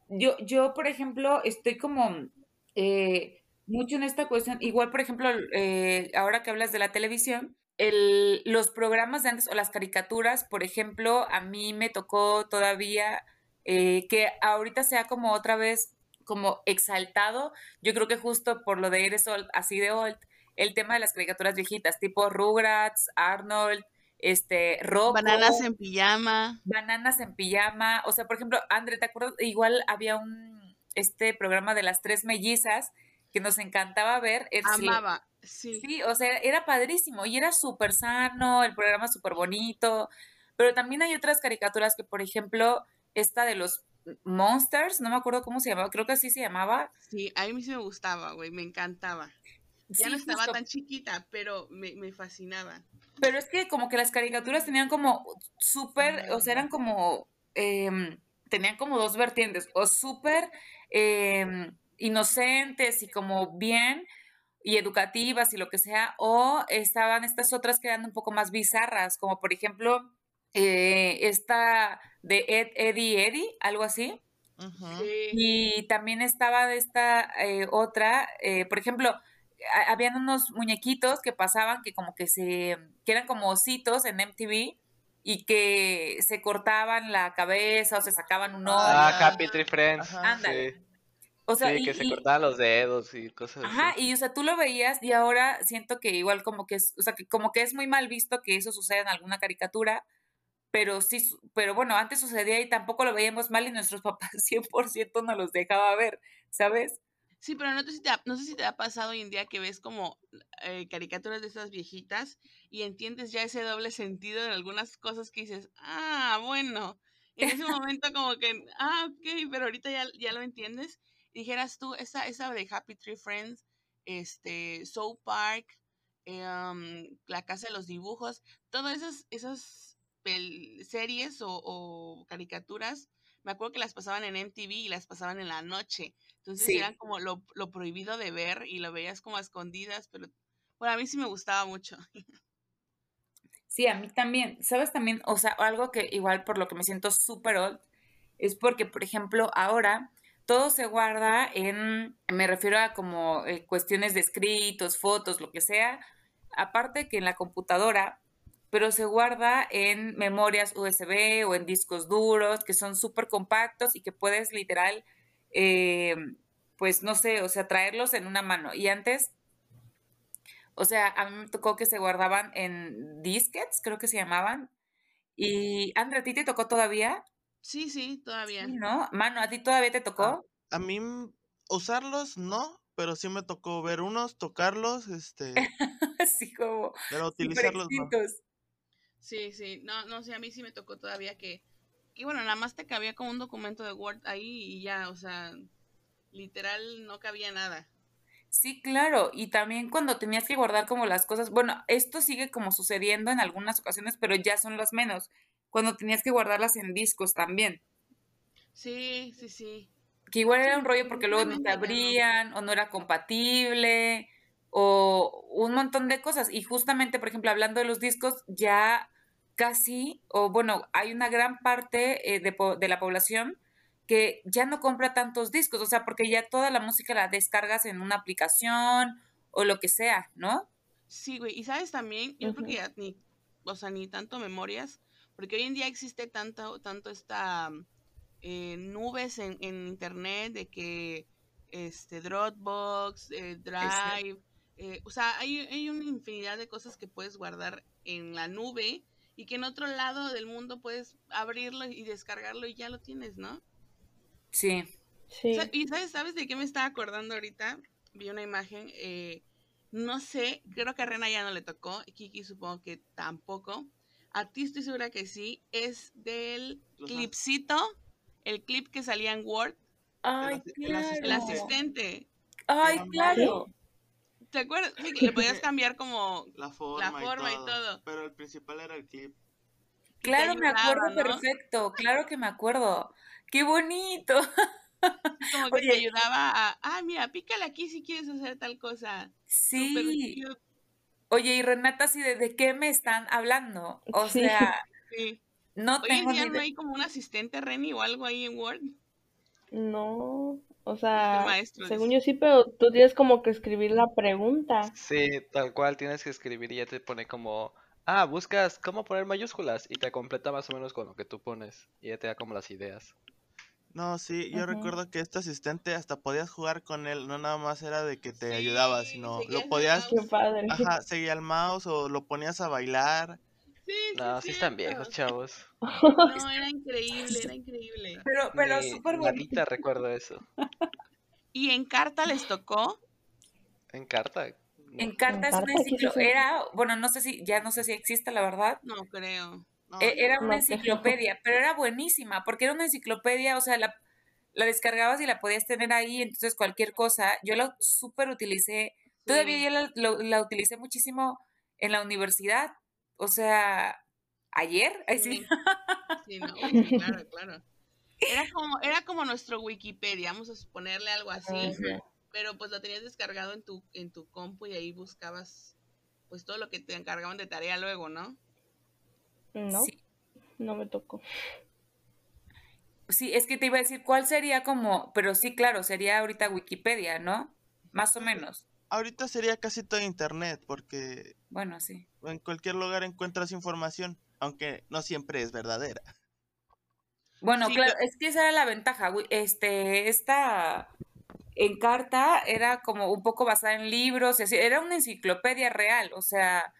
Yo, 0.10 0.38
yo 0.40 0.74
por 0.74 0.88
ejemplo, 0.88 1.44
estoy 1.44 1.78
como... 1.78 2.30
Eh, 2.76 3.44
mucho 3.68 3.96
en 3.98 4.04
esta 4.04 4.28
cuestión. 4.28 4.58
Igual, 4.62 4.90
por 4.90 5.02
ejemplo, 5.02 5.30
eh, 5.54 6.10
ahora 6.16 6.42
que 6.42 6.50
hablas 6.50 6.72
de 6.72 6.80
la 6.80 6.92
televisión, 6.92 7.56
el, 7.78 8.42
los 8.46 8.72
programas 8.72 9.24
de 9.24 9.30
antes 9.30 9.48
o 9.48 9.54
las 9.54 9.70
caricaturas, 9.70 10.46
por 10.46 10.64
ejemplo, 10.64 11.28
a 11.30 11.42
mí 11.42 11.74
me 11.74 11.90
tocó 11.90 12.48
todavía 12.50 13.24
eh, 13.66 14.08
que 14.10 14.32
ahorita 14.42 14.84
sea 14.84 15.06
como 15.06 15.34
otra 15.34 15.56
vez 15.56 15.94
como 16.24 16.62
exaltado. 16.66 17.54
Yo 17.82 17.94
creo 17.94 18.08
que 18.08 18.18
justo 18.18 18.62
por 18.64 18.80
lo 18.80 18.90
de 18.90 19.06
Eres 19.06 19.28
old, 19.28 19.48
así 19.54 19.80
de 19.80 19.92
old, 19.92 20.18
el 20.56 20.74
tema 20.74 20.96
de 20.96 21.00
las 21.00 21.14
caricaturas 21.14 21.56
viejitas, 21.56 22.00
tipo 22.00 22.30
Rugrats, 22.30 23.10
Arnold, 23.16 23.84
este, 24.18 24.80
Rocco. 24.82 25.14
Bananas 25.14 25.62
en 25.62 25.76
pijama. 25.76 26.60
Bananas 26.66 27.20
en 27.20 27.36
pijama. 27.36 28.02
O 28.06 28.12
sea, 28.12 28.26
por 28.26 28.38
ejemplo, 28.38 28.60
André, 28.70 28.98
¿te 28.98 29.06
acuerdas? 29.06 29.36
Igual 29.40 29.84
había 29.88 30.18
un, 30.18 30.76
este 30.96 31.34
programa 31.34 31.76
de 31.76 31.84
las 31.84 32.02
tres 32.02 32.26
mellizas 32.26 32.92
que 33.32 33.40
nos 33.40 33.58
encantaba 33.58 34.20
ver. 34.20 34.50
Amaba, 34.64 35.28
sí. 35.42 35.80
Sí, 35.82 36.02
o 36.04 36.16
sea, 36.16 36.38
era 36.38 36.66
padrísimo 36.66 37.26
y 37.26 37.38
era 37.38 37.52
súper 37.52 37.94
sano, 37.94 38.64
el 38.64 38.76
programa 38.76 39.08
súper 39.08 39.34
bonito, 39.34 40.10
pero 40.56 40.74
también 40.74 41.02
hay 41.02 41.16
otras 41.16 41.40
caricaturas 41.40 41.94
que, 41.96 42.04
por 42.04 42.22
ejemplo, 42.22 42.86
esta 43.14 43.46
de 43.46 43.56
los 43.56 43.84
Monsters, 44.24 45.02
no 45.02 45.10
me 45.10 45.16
acuerdo 45.16 45.42
cómo 45.42 45.60
se 45.60 45.70
llamaba, 45.70 45.90
creo 45.90 46.06
que 46.06 46.14
así 46.14 46.30
se 46.30 46.42
llamaba. 46.42 46.92
Sí, 47.10 47.32
a 47.36 47.48
mí 47.48 47.62
sí 47.62 47.72
me 47.72 47.78
gustaba, 47.78 48.34
güey, 48.34 48.52
me 48.52 48.62
encantaba. 48.62 49.30
Ya 49.90 50.10
no 50.10 50.18
estaba 50.18 50.48
tan 50.48 50.66
chiquita, 50.66 51.28
pero 51.30 51.68
me, 51.70 51.96
me, 51.96 52.12
fascinaba. 52.12 52.82
Pero 53.22 53.38
es 53.38 53.48
que 53.48 53.68
como 53.68 53.88
que 53.88 53.98
las 53.98 54.12
caricaturas 54.12 54.66
tenían 54.66 54.90
como 54.90 55.26
súper, 55.58 56.32
o 56.32 56.42
sea, 56.42 56.54
eran 56.54 56.68
como, 56.68 57.30
eh, 57.56 58.18
tenían 58.50 58.78
como 58.78 58.98
dos 58.98 59.16
vertientes, 59.18 59.70
o 59.74 59.88
súper... 59.88 60.50
Eh, 60.90 61.72
inocentes 61.98 63.04
y 63.04 63.10
como 63.10 63.58
bien 63.58 64.06
y 64.64 64.78
educativas 64.78 65.54
y 65.54 65.58
lo 65.58 65.70
que 65.70 65.78
sea, 65.78 66.14
o 66.18 66.64
estaban 66.68 67.24
estas 67.24 67.54
otras 67.54 67.80
que 67.80 67.88
eran 67.88 68.04
un 68.06 68.12
poco 68.12 68.32
más 68.32 68.52
bizarras, 68.52 69.18
como 69.18 69.40
por 69.40 69.54
ejemplo 69.54 70.12
eh, 70.54 71.20
esta 71.28 72.02
de 72.22 72.46
Ed, 72.48 72.68
Eddie, 72.76 73.28
Eddie, 73.28 73.56
algo 73.62 73.84
así. 73.84 74.22
Y 75.34 75.88
también 75.88 76.22
estaba 76.22 76.66
de 76.66 76.78
esta 76.78 77.32
eh, 77.40 77.68
otra, 77.72 78.28
eh, 78.42 78.66
por 78.66 78.80
ejemplo, 78.80 79.14
habían 79.88 80.16
unos 80.16 80.50
muñequitos 80.52 81.22
que 81.22 81.32
pasaban 81.32 81.82
que 81.84 81.94
como 81.94 82.16
que 82.16 82.28
se, 82.28 82.78
que 83.06 83.12
eran 83.12 83.28
como 83.28 83.50
ositos 83.50 84.04
en 84.06 84.20
MTV 84.20 84.78
y 85.24 85.46
que 85.46 86.18
se 86.22 86.42
cortaban 86.42 87.12
la 87.12 87.34
cabeza 87.34 88.00
o 88.00 88.02
se 88.02 88.12
sacaban 88.12 88.56
un 88.56 88.68
ojo. 88.68 88.80
Ah, 88.80 89.28
Happy 89.28 89.48
Tree 89.48 89.66
Friends. 89.66 90.14
Ándale. 90.14 90.87
O 91.50 91.56
sea, 91.56 91.74
sí, 91.74 91.86
que 91.86 91.94
se 91.94 92.10
cortaban 92.10 92.42
los 92.42 92.58
dedos 92.58 93.14
y 93.14 93.30
cosas 93.30 93.64
ajá, 93.64 93.96
y 93.98 94.14
o 94.14 94.18
sea, 94.18 94.34
tú 94.34 94.44
lo 94.44 94.58
veías 94.58 95.02
y 95.02 95.14
ahora 95.14 95.58
siento 95.64 96.02
que 96.02 96.12
igual 96.12 96.44
como 96.44 96.68
que 96.68 96.76
es, 96.76 96.94
o 96.98 97.02
sea, 97.02 97.14
que 97.14 97.26
como 97.26 97.54
que 97.54 97.62
es 97.62 97.74
muy 97.74 97.88
mal 97.88 98.10
visto 98.10 98.42
que 98.42 98.58
eso 98.58 98.74
suceda 98.74 99.00
en 99.00 99.08
alguna 99.08 99.38
caricatura, 99.38 100.06
pero 100.72 101.00
sí, 101.00 101.24
pero 101.54 101.74
bueno, 101.74 101.96
antes 101.96 102.20
sucedía 102.20 102.60
y 102.60 102.68
tampoco 102.68 103.06
lo 103.06 103.14
veíamos 103.14 103.50
mal 103.50 103.66
y 103.66 103.72
nuestros 103.72 104.02
papás 104.04 104.30
100% 104.44 105.24
no 105.24 105.36
los 105.36 105.54
dejaba 105.54 105.96
ver, 105.96 106.20
¿sabes? 106.50 107.00
Sí, 107.40 107.56
pero 107.56 107.72
no, 107.74 107.82
sé 107.84 107.94
si 107.94 108.02
te 108.02 108.10
ha, 108.10 108.22
no 108.26 108.36
sé 108.36 108.44
si 108.44 108.56
te 108.56 108.66
ha 108.66 108.76
pasado 108.76 109.12
hoy 109.12 109.22
en 109.22 109.30
día 109.30 109.46
que 109.46 109.62
ves 109.62 109.80
como 109.80 110.20
eh, 110.64 110.90
caricaturas 110.90 111.42
de 111.42 111.48
esas 111.48 111.70
viejitas 111.70 112.40
y 112.70 112.82
entiendes 112.82 113.32
ya 113.32 113.44
ese 113.44 113.62
doble 113.62 113.92
sentido 113.92 114.44
en 114.44 114.52
algunas 114.52 114.98
cosas 114.98 115.32
que 115.32 115.42
dices, 115.42 115.70
ah, 115.78 116.40
bueno, 116.44 117.00
en 117.38 117.52
ese 117.52 117.64
momento 117.86 118.12
como 118.12 118.36
que, 118.36 118.66
ah, 118.80 119.08
ok, 119.10 119.50
pero 119.50 119.64
ahorita 119.64 119.90
ya, 119.90 120.06
ya 120.20 120.34
lo 120.34 120.42
entiendes 120.42 121.00
dijeras 121.34 121.78
tú, 121.78 121.94
esa, 121.96 122.28
esa 122.28 122.54
de 122.54 122.68
Happy 122.70 122.96
Tree 122.96 123.18
Friends, 123.18 123.66
este, 124.06 124.86
Soul 124.86 125.20
Park, 125.24 125.66
em, 126.26 127.18
La 127.26 127.44
Casa 127.44 127.68
de 127.68 127.74
los 127.74 127.88
Dibujos, 127.88 128.44
todas 128.70 128.98
esas, 128.98 129.26
esas 129.30 129.98
series 130.90 131.40
o, 131.42 132.26
caricaturas, 132.28 133.10
me 133.44 133.54
acuerdo 133.54 133.72
que 133.72 133.80
las 133.80 133.94
pasaban 133.94 134.26
en 134.26 134.36
MTV 134.36 134.72
y 134.72 134.90
las 134.90 135.08
pasaban 135.08 135.40
en 135.40 135.48
la 135.48 135.62
noche. 135.62 136.14
Entonces 136.40 136.68
eran 136.68 136.96
como 136.96 137.20
lo, 137.20 137.44
lo, 137.56 137.72
prohibido 137.72 138.18
de 138.18 138.32
ver 138.32 138.66
y 138.68 138.80
lo 138.80 138.92
veías 138.92 139.22
como 139.22 139.38
a 139.38 139.42
escondidas, 139.42 140.10
pero 140.10 140.28
bueno, 140.80 140.94
a 140.94 140.98
mí 140.98 141.08
sí 141.08 141.18
me 141.18 141.28
gustaba 141.28 141.66
mucho. 141.66 141.98
Sí, 143.70 143.86
a 143.86 143.94
mí 143.94 144.10
también. 144.10 144.58
¿Sabes 144.64 144.92
también? 144.92 145.22
O 145.26 145.38
sea, 145.38 145.52
algo 145.52 145.92
que 145.92 146.10
igual 146.12 146.44
por 146.44 146.58
lo 146.58 146.68
que 146.68 146.74
me 146.74 146.84
siento 146.84 147.12
súper 147.12 147.58
old 147.58 147.80
es 148.40 148.56
porque, 148.56 148.88
por 148.88 149.04
ejemplo, 149.04 149.52
ahora 149.54 150.12
todo 150.48 150.70
se 150.70 150.86
guarda 150.88 151.48
en, 151.54 152.18
me 152.30 152.48
refiero 152.48 152.80
a 152.80 152.94
como 152.94 153.46
eh, 153.46 153.66
cuestiones 153.68 154.14
de 154.14 154.22
escritos, 154.22 154.98
fotos, 154.98 155.42
lo 155.42 155.52
que 155.52 155.62
sea, 155.62 156.00
aparte 156.56 157.10
que 157.10 157.18
en 157.18 157.26
la 157.26 157.36
computadora, 157.36 158.22
pero 158.70 158.92
se 158.92 159.06
guarda 159.06 159.68
en 159.70 160.16
memorias 160.18 160.74
USB 160.76 161.46
o 161.48 161.54
en 161.54 161.66
discos 161.66 162.08
duros 162.08 162.64
que 162.64 162.74
son 162.74 162.96
súper 162.96 163.28
compactos 163.28 163.96
y 163.96 164.02
que 164.02 164.14
puedes 164.14 164.54
literal, 164.54 165.04
eh, 165.52 166.16
pues 166.78 167.04
no 167.04 167.16
sé, 167.16 167.42
o 167.42 167.50
sea, 167.50 167.68
traerlos 167.68 168.14
en 168.14 168.26
una 168.26 168.42
mano. 168.42 168.74
Y 168.74 168.88
antes, 168.88 169.32
o 170.76 170.86
sea, 170.86 171.08
a 171.10 171.30
mí 171.30 171.36
me 171.36 171.48
tocó 171.50 171.76
que 171.76 171.86
se 171.86 172.00
guardaban 172.00 172.52
en 172.54 173.22
disquets, 173.22 173.82
creo 173.84 173.98
que 173.98 174.08
se 174.08 174.18
llamaban. 174.18 174.70
Y 175.36 175.92
Andrea, 175.96 176.22
¿a 176.22 176.24
ti 176.24 176.34
te 176.34 176.46
tocó 176.46 176.68
todavía? 176.68 177.24
Sí, 177.68 177.90
sí, 177.90 178.22
todavía. 178.24 178.66
¿no? 178.66 179.10
Mano, 179.12 179.42
¿a 179.42 179.50
ti 179.50 179.60
todavía 179.60 179.92
te 179.92 180.00
tocó? 180.00 180.50
A, 180.72 180.80
mí 180.80 181.02
usarlos 181.70 182.38
no, 182.38 182.80
pero 182.96 183.18
sí 183.18 183.28
me 183.28 183.44
tocó 183.44 183.82
ver 183.82 184.00
unos, 184.00 184.38
tocarlos, 184.38 185.10
este. 185.10 185.54
sí, 186.40 186.54
como. 186.54 186.94
Pero 187.10 187.28
utilizarlos 187.28 187.90
no. 187.92 188.10
Sí, 189.20 189.52
sí, 189.52 189.82
no, 189.84 190.06
no, 190.06 190.24
sí, 190.24 190.32
a 190.32 190.40
mí 190.40 190.50
sí 190.50 190.64
me 190.64 190.72
tocó 190.72 190.98
todavía 190.98 191.38
que, 191.38 191.62
Y 192.14 192.24
bueno, 192.24 192.40
nada 192.40 192.56
más 192.56 192.74
te 192.74 192.86
cabía 192.86 193.16
como 193.16 193.32
un 193.32 193.40
documento 193.40 193.84
de 193.84 193.92
Word 193.92 194.22
ahí 194.24 194.76
y 194.76 194.82
ya, 194.82 195.10
o 195.10 195.18
sea, 195.18 195.52
literal 196.32 197.06
no 197.06 197.20
cabía 197.20 197.52
nada. 197.52 197.90
Sí, 198.48 198.82
claro, 198.82 199.30
y 199.34 199.48
también 199.48 199.90
cuando 199.90 200.20
tenías 200.20 200.46
que 200.46 200.56
guardar 200.56 200.88
como 200.88 201.06
las 201.06 201.26
cosas, 201.26 201.50
bueno, 201.50 201.84
esto 201.90 202.22
sigue 202.22 202.50
como 202.50 202.72
sucediendo 202.72 203.30
en 203.30 203.42
algunas 203.42 203.82
ocasiones, 203.82 204.16
pero 204.18 204.36
ya 204.36 204.56
son 204.56 204.78
las 204.78 204.94
menos, 204.94 205.30
cuando 205.70 205.96
tenías 205.96 206.24
que 206.24 206.32
guardarlas 206.32 206.76
en 206.76 206.94
discos 206.94 207.34
también. 207.34 207.82
Sí, 208.74 209.34
sí, 209.38 209.50
sí. 209.50 209.90
Que 210.32 210.40
igual 210.40 210.62
era 210.62 210.78
un 210.78 210.86
rollo 210.86 211.08
porque 211.08 211.28
luego 211.28 211.46
no 211.46 211.62
te 211.62 211.70
abrían 211.70 212.54
o 212.54 212.62
no 212.62 212.72
era 212.72 212.90
compatible 212.90 214.30
o 214.70 215.46
un 215.50 215.74
montón 215.74 216.08
de 216.08 216.22
cosas. 216.22 216.50
Y 216.52 216.62
justamente, 216.64 217.20
por 217.20 217.30
ejemplo, 217.30 217.50
hablando 217.50 217.80
de 217.80 217.88
los 217.88 218.00
discos, 218.00 218.44
ya 218.48 219.10
casi, 219.56 220.22
o 220.28 220.50
bueno, 220.50 220.88
hay 220.94 221.12
una 221.12 221.30
gran 221.30 221.58
parte 221.60 222.36
eh, 222.36 222.40
de, 222.40 222.56
de, 222.80 222.88
la 222.88 223.00
población 223.00 223.58
que 224.06 224.42
ya 224.46 224.66
no 224.66 224.80
compra 224.80 225.14
tantos 225.14 225.52
discos, 225.52 225.82
o 225.82 225.86
sea, 225.86 226.06
porque 226.06 226.30
ya 226.30 226.48
toda 226.48 226.70
la 226.70 226.80
música 226.80 227.14
la 227.14 227.28
descargas 227.28 227.86
en 227.86 228.00
una 228.02 228.16
aplicación 228.16 229.20
o 229.52 229.66
lo 229.66 229.80
que 229.80 229.90
sea, 229.90 230.30
¿no? 230.36 230.70
Sí, 231.08 231.40
güey, 231.40 231.58
y 231.60 231.64
sabes 231.64 231.92
también, 231.92 232.38
yo 232.40 232.54
creo 232.54 232.68
que 232.68 232.74
ya 232.74 232.92
ni, 232.96 233.18
o 233.64 233.76
sea, 233.76 233.90
ni 233.90 234.08
tanto 234.08 234.40
memorias, 234.40 235.02
porque 235.38 235.56
hoy 235.56 235.62
en 235.62 235.76
día 235.76 235.88
existe 235.88 236.28
tanto, 236.28 236.82
tanto 236.82 237.10
esta 237.12 237.72
eh, 238.42 238.76
nubes 238.78 239.38
en, 239.38 239.58
en, 239.62 239.88
internet 239.88 240.52
de 240.52 240.68
que 240.68 241.28
este 241.70 242.20
Dropbox, 242.22 243.32
eh, 243.32 243.56
Drive, 243.58 244.42
eh, 244.78 245.00
o 245.06 245.12
sea, 245.12 245.38
hay, 245.38 245.60
hay 245.60 245.90
una 245.90 246.04
infinidad 246.04 246.58
de 246.58 246.68
cosas 246.68 246.98
que 246.98 247.08
puedes 247.08 247.38
guardar 247.38 247.84
en 248.04 248.34
la 248.34 248.48
nube 248.48 249.04
y 249.36 249.46
que 249.46 249.56
en 249.56 249.64
otro 249.64 249.86
lado 249.86 250.34
del 250.34 250.48
mundo 250.48 250.82
puedes 250.82 251.18
abrirlo 251.30 251.86
y 251.86 252.04
descargarlo 252.04 252.66
y 252.66 252.74
ya 252.74 252.90
lo 252.90 253.00
tienes, 253.00 253.38
¿no? 253.38 253.62
Sí. 254.50 254.86
sí. 255.30 255.56
¿Y 255.72 255.88
sabes, 255.88 256.12
sabes 256.12 256.34
de 256.34 256.48
qué 256.48 256.56
me 256.56 256.64
estaba 256.64 256.88
acordando 256.88 257.36
ahorita? 257.36 257.80
Vi 258.14 258.32
una 258.32 258.42
imagen, 258.42 258.90
eh, 258.96 259.44
no 259.92 260.20
sé, 260.20 260.64
creo 260.74 260.96
que 260.96 261.04
a 261.04 261.06
Rena 261.06 261.30
ya 261.30 261.44
no 261.44 261.52
le 261.52 261.62
tocó, 261.62 262.04
Kiki 262.16 262.44
supongo 262.44 262.82
que 262.82 263.04
tampoco. 263.14 263.86
A 264.38 264.52
ti 264.52 264.66
estoy 264.66 264.84
segura 264.84 265.10
que 265.10 265.26
sí, 265.26 265.64
es 265.72 266.12
del 266.14 266.80
clipcito, 267.08 267.76
el 268.44 268.64
clip 268.64 268.88
que 268.90 269.02
salía 269.02 269.32
en 269.32 269.42
Word. 269.44 269.74
Ay, 270.22 270.62
el, 270.64 270.74
claro. 270.74 271.08
el 271.24 271.32
asistente. 271.32 272.28
Ay, 272.68 273.00
claro. 273.10 273.66
¿Te 274.52 274.60
acuerdas? 274.60 274.94
Sí, 275.04 275.12
que 275.14 275.26
le 275.26 275.32
podías 275.32 275.60
cambiar 275.60 275.96
como 275.96 276.46
la 276.56 276.70
forma, 276.70 277.10
la 277.10 277.20
forma 277.20 277.52
y, 277.52 277.56
todo, 277.56 277.64
y, 277.64 277.66
todo, 277.66 278.02
Pero 278.06 278.26
el 278.26 278.32
principal 278.34 278.80
era 278.80 278.96
el 278.96 279.08
clip. 279.08 279.36
Claro, 280.20 280.52
ayudaba, 280.52 280.72
me 280.72 280.82
acuerdo 280.82 281.10
¿no? 281.10 281.16
perfecto. 281.16 281.94
Claro 281.94 282.28
que 282.28 282.38
me 282.38 282.46
acuerdo. 282.46 283.12
¡Qué 283.48 283.64
bonito! 283.64 284.36
Como 285.52 285.70
que 285.72 285.78
Oye, 285.78 285.90
te 285.90 285.98
ayudaba 285.98 286.52
a, 286.52 286.80
ah, 286.84 287.02
mira, 287.04 287.32
pícale 287.32 287.64
aquí 287.64 287.90
si 287.90 288.04
quieres 288.04 288.30
hacer 288.30 288.60
tal 288.60 288.78
cosa. 288.78 289.32
Sí. 289.48 290.44
Oye, 291.30 291.56
y 291.56 291.62
Renata, 291.62 292.06
así 292.06 292.22
de, 292.22 292.36
de 292.36 292.56
qué 292.56 292.74
me 292.74 292.90
están 292.90 293.28
hablando? 293.30 294.02
O 294.12 294.28
sí. 294.30 294.42
sea, 294.42 294.74
sí. 295.12 295.42
no 295.76 296.02
Hoy 296.02 296.10
tengo 296.10 296.32
en 296.32 296.36
día 296.36 296.46
ni 296.46 296.50
no 296.52 296.60
hay 296.60 296.74
como 296.74 296.94
un 296.94 297.02
asistente 297.02 297.62
Reni 297.62 297.94
o 297.94 298.02
algo 298.02 298.26
ahí 298.26 298.46
en 298.46 298.58
Word. 298.58 298.82
No, 299.72 300.62
o 300.84 300.96
sea, 300.98 301.44
maestro, 301.46 301.86
según 301.88 302.12
yo 302.12 302.20
sí, 302.22 302.34
pero 302.34 302.66
tú 302.72 302.92
tienes 302.92 303.14
como 303.14 303.42
que 303.42 303.50
escribir 303.52 303.92
la 303.92 304.14
pregunta. 304.16 304.94
Sí, 304.94 305.42
tal 305.52 305.74
cual 305.74 305.98
tienes 305.98 306.24
que 306.24 306.30
escribir 306.30 306.72
y 306.72 306.78
ya 306.78 306.86
te 306.86 307.00
pone 307.00 307.26
como, 307.28 307.74
ah, 308.06 308.26
buscas 308.26 308.80
cómo 308.80 309.04
poner 309.06 309.26
mayúsculas 309.26 309.86
y 309.90 309.96
te 309.96 310.12
completa 310.12 310.52
más 310.52 310.70
o 310.70 310.74
menos 310.74 310.94
con 310.94 311.08
lo 311.08 311.16
que 311.16 311.26
tú 311.26 311.40
pones 311.42 311.90
y 312.02 312.10
ya 312.10 312.18
te 312.18 312.28
da 312.28 312.36
como 312.36 312.54
las 312.54 312.70
ideas. 312.72 313.16
No, 313.98 314.20
sí, 314.20 314.52
yo 314.52 314.68
recuerdo 314.68 315.10
que 315.10 315.20
este 315.20 315.40
asistente 315.40 315.96
hasta 315.96 316.18
podías 316.18 316.52
jugar 316.52 316.84
con 316.84 317.08
él, 317.08 317.28
no 317.28 317.40
nada 317.40 317.58
más 317.58 317.82
era 317.82 318.04
de 318.04 318.20
que 318.20 318.32
te 318.32 318.52
Sí, 318.52 318.54
ayudaba, 318.54 319.04
sino 319.04 319.42
lo 319.50 319.68
podías, 319.70 320.06
Qué 320.08 320.22
padre. 320.30 320.68
ajá, 320.70 321.02
seguía 321.02 321.34
el 321.34 321.42
mouse 321.42 321.88
o 321.88 322.08
lo 322.08 322.28
ponías 322.28 322.62
a 322.62 322.68
bailar. 322.68 323.40
Sí, 323.88 323.94
sí, 324.12 324.18
No, 324.20 324.40
sí 324.40 324.52
están 324.52 324.78
viejos, 324.78 325.10
chavos. 325.10 325.66
No, 325.82 326.50
era 326.52 326.70
increíble, 326.70 327.40
era 327.44 327.56
increíble. 327.56 328.22
Pero, 328.24 328.52
pero 328.56 328.84
súper 328.84 329.18
bonito. 329.18 329.34
nadita 329.34 329.66
recuerdo 329.66 330.10
eso. 330.10 330.48
¿Y 331.52 331.72
en 331.72 331.84
carta 331.84 332.28
les 332.28 332.46
tocó? 332.48 333.00
En 333.94 334.06
carta. 334.06 334.46
no. 334.78 335.00
En 335.00 335.16
carta 335.16 335.48
es 335.48 335.56
una 335.56 335.66
¿qué 335.66 335.74
es 335.74 335.80
enciclo... 335.88 336.10
eso? 336.12 336.20
Era, 336.20 336.64
bueno, 336.76 336.96
no 336.98 337.10
sé 337.10 337.22
si, 337.22 337.44
ya 337.44 337.62
no 337.62 337.72
sé 337.72 337.84
si 337.84 337.94
existe, 337.94 338.30
la 338.32 338.44
verdad. 338.44 338.78
No 338.84 338.94
creo. 339.06 339.66
No, 339.90 340.02
E- 340.02 340.16
Era 340.18 340.40
una 340.40 340.48
No 340.48 340.54
enciclopedia, 340.56 341.40
pero 341.44 341.58
era 341.58 341.74
buenísima, 341.74 342.44
porque 342.44 342.66
era 342.66 342.74
una 342.74 342.86
enciclopedia, 342.86 343.58
o 343.58 343.62
sea, 343.62 343.78
la, 343.78 343.94
la 344.54 344.66
descargabas 344.66 345.22
y 345.22 345.26
la 345.26 345.40
podías 345.40 345.66
tener 345.66 345.94
ahí, 345.94 346.22
entonces 346.22 346.56
cualquier 346.56 346.94
cosa, 346.94 347.38
yo 347.44 347.56
la 347.56 347.76
súper 347.80 348.30
utilicé, 348.30 348.94
todavía 349.26 349.58
yo 349.70 349.90
la, 349.96 350.42
utilicé 350.42 350.78
muchísimo 350.78 351.40
en 351.78 351.92
la 351.92 352.02
universidad, 352.02 352.72
o 353.18 353.28
sea, 353.28 353.96
ayer, 354.52 354.92
Ay, 355.08 355.20
sí. 355.20 355.46
Sí, 356.26 356.40
no, 356.40 356.54
claro, 356.98 357.30
claro. 357.30 357.64
Era 358.20 358.44
como, 358.52 358.80
era 358.82 359.02
como 359.06 359.26
nuestro 359.26 359.62
Wikipedia, 359.62 360.34
vamos 360.34 360.50
a 360.50 360.56
suponerle 360.56 361.12
algo 361.12 361.32
así, 361.32 361.72
pero 362.32 362.58
pues 362.58 362.72
lo 362.72 362.82
tenías 362.82 363.04
descargado 363.04 363.54
en 363.54 363.64
tu, 363.64 363.84
en 363.94 364.12
tu 364.12 364.28
compu 364.30 364.66
y 364.66 364.74
ahí 364.74 364.92
buscabas 364.92 365.78
pues 366.30 366.44
todo 366.44 366.58
lo 366.58 366.70
que 366.70 366.80
te 366.80 366.94
encargaban 366.96 367.38
de 367.38 367.48
tarea 367.48 367.78
luego, 367.78 368.10
¿no? 368.10 368.36
No, 369.58 369.84
Sí. 369.84 370.00
no 370.58 370.76
me 370.76 370.86
tocó. 370.86 371.22
Sí, 373.10 373.34
es 373.34 373.46
que 373.48 373.58
te 373.58 373.68
iba 373.68 373.78
a 373.78 373.82
decir 373.82 374.04
cuál 374.04 374.28
sería 374.28 374.64
como, 374.64 375.14
pero 375.14 375.34
sí, 375.34 375.56
claro, 375.56 375.82
sería 375.84 376.20
ahorita 376.20 376.50
Wikipedia, 376.50 377.20
¿no? 377.20 377.56
Más 377.92 378.16
o 378.18 378.22
menos. 378.22 378.66
Ahorita 378.90 379.28
sería 379.28 379.58
casi 379.58 379.84
todo 379.84 380.02
internet, 380.02 380.62
porque 380.68 381.36
Bueno, 381.50 381.80
sí. 381.80 382.08
en 382.24 382.40
cualquier 382.40 382.76
lugar 382.76 383.04
encuentras 383.04 383.52
información, 383.52 384.18
aunque 384.40 384.84
no 384.90 385.02
siempre 385.02 385.42
es 385.42 385.52
verdadera. 385.52 386.02
Bueno, 387.42 387.68
Sí, 387.68 387.76
claro, 387.76 387.94
es 388.02 388.18
que 388.18 388.28
esa 388.28 388.42
era 388.42 388.52
la 388.52 388.66
ventaja, 388.66 389.10
güey. 389.10 389.26
Este, 389.30 390.10
esta 390.10 390.90
Encarta 391.56 392.40
era 392.46 392.82
como 392.82 393.12
un 393.12 393.24
poco 393.24 393.46
basada 393.46 393.74
en 393.76 393.90
libros, 393.90 394.40
era 394.40 394.80
una 394.82 394.96
enciclopedia 394.96 395.70
real, 395.70 396.12
o 396.14 396.22
sea, 396.22 396.74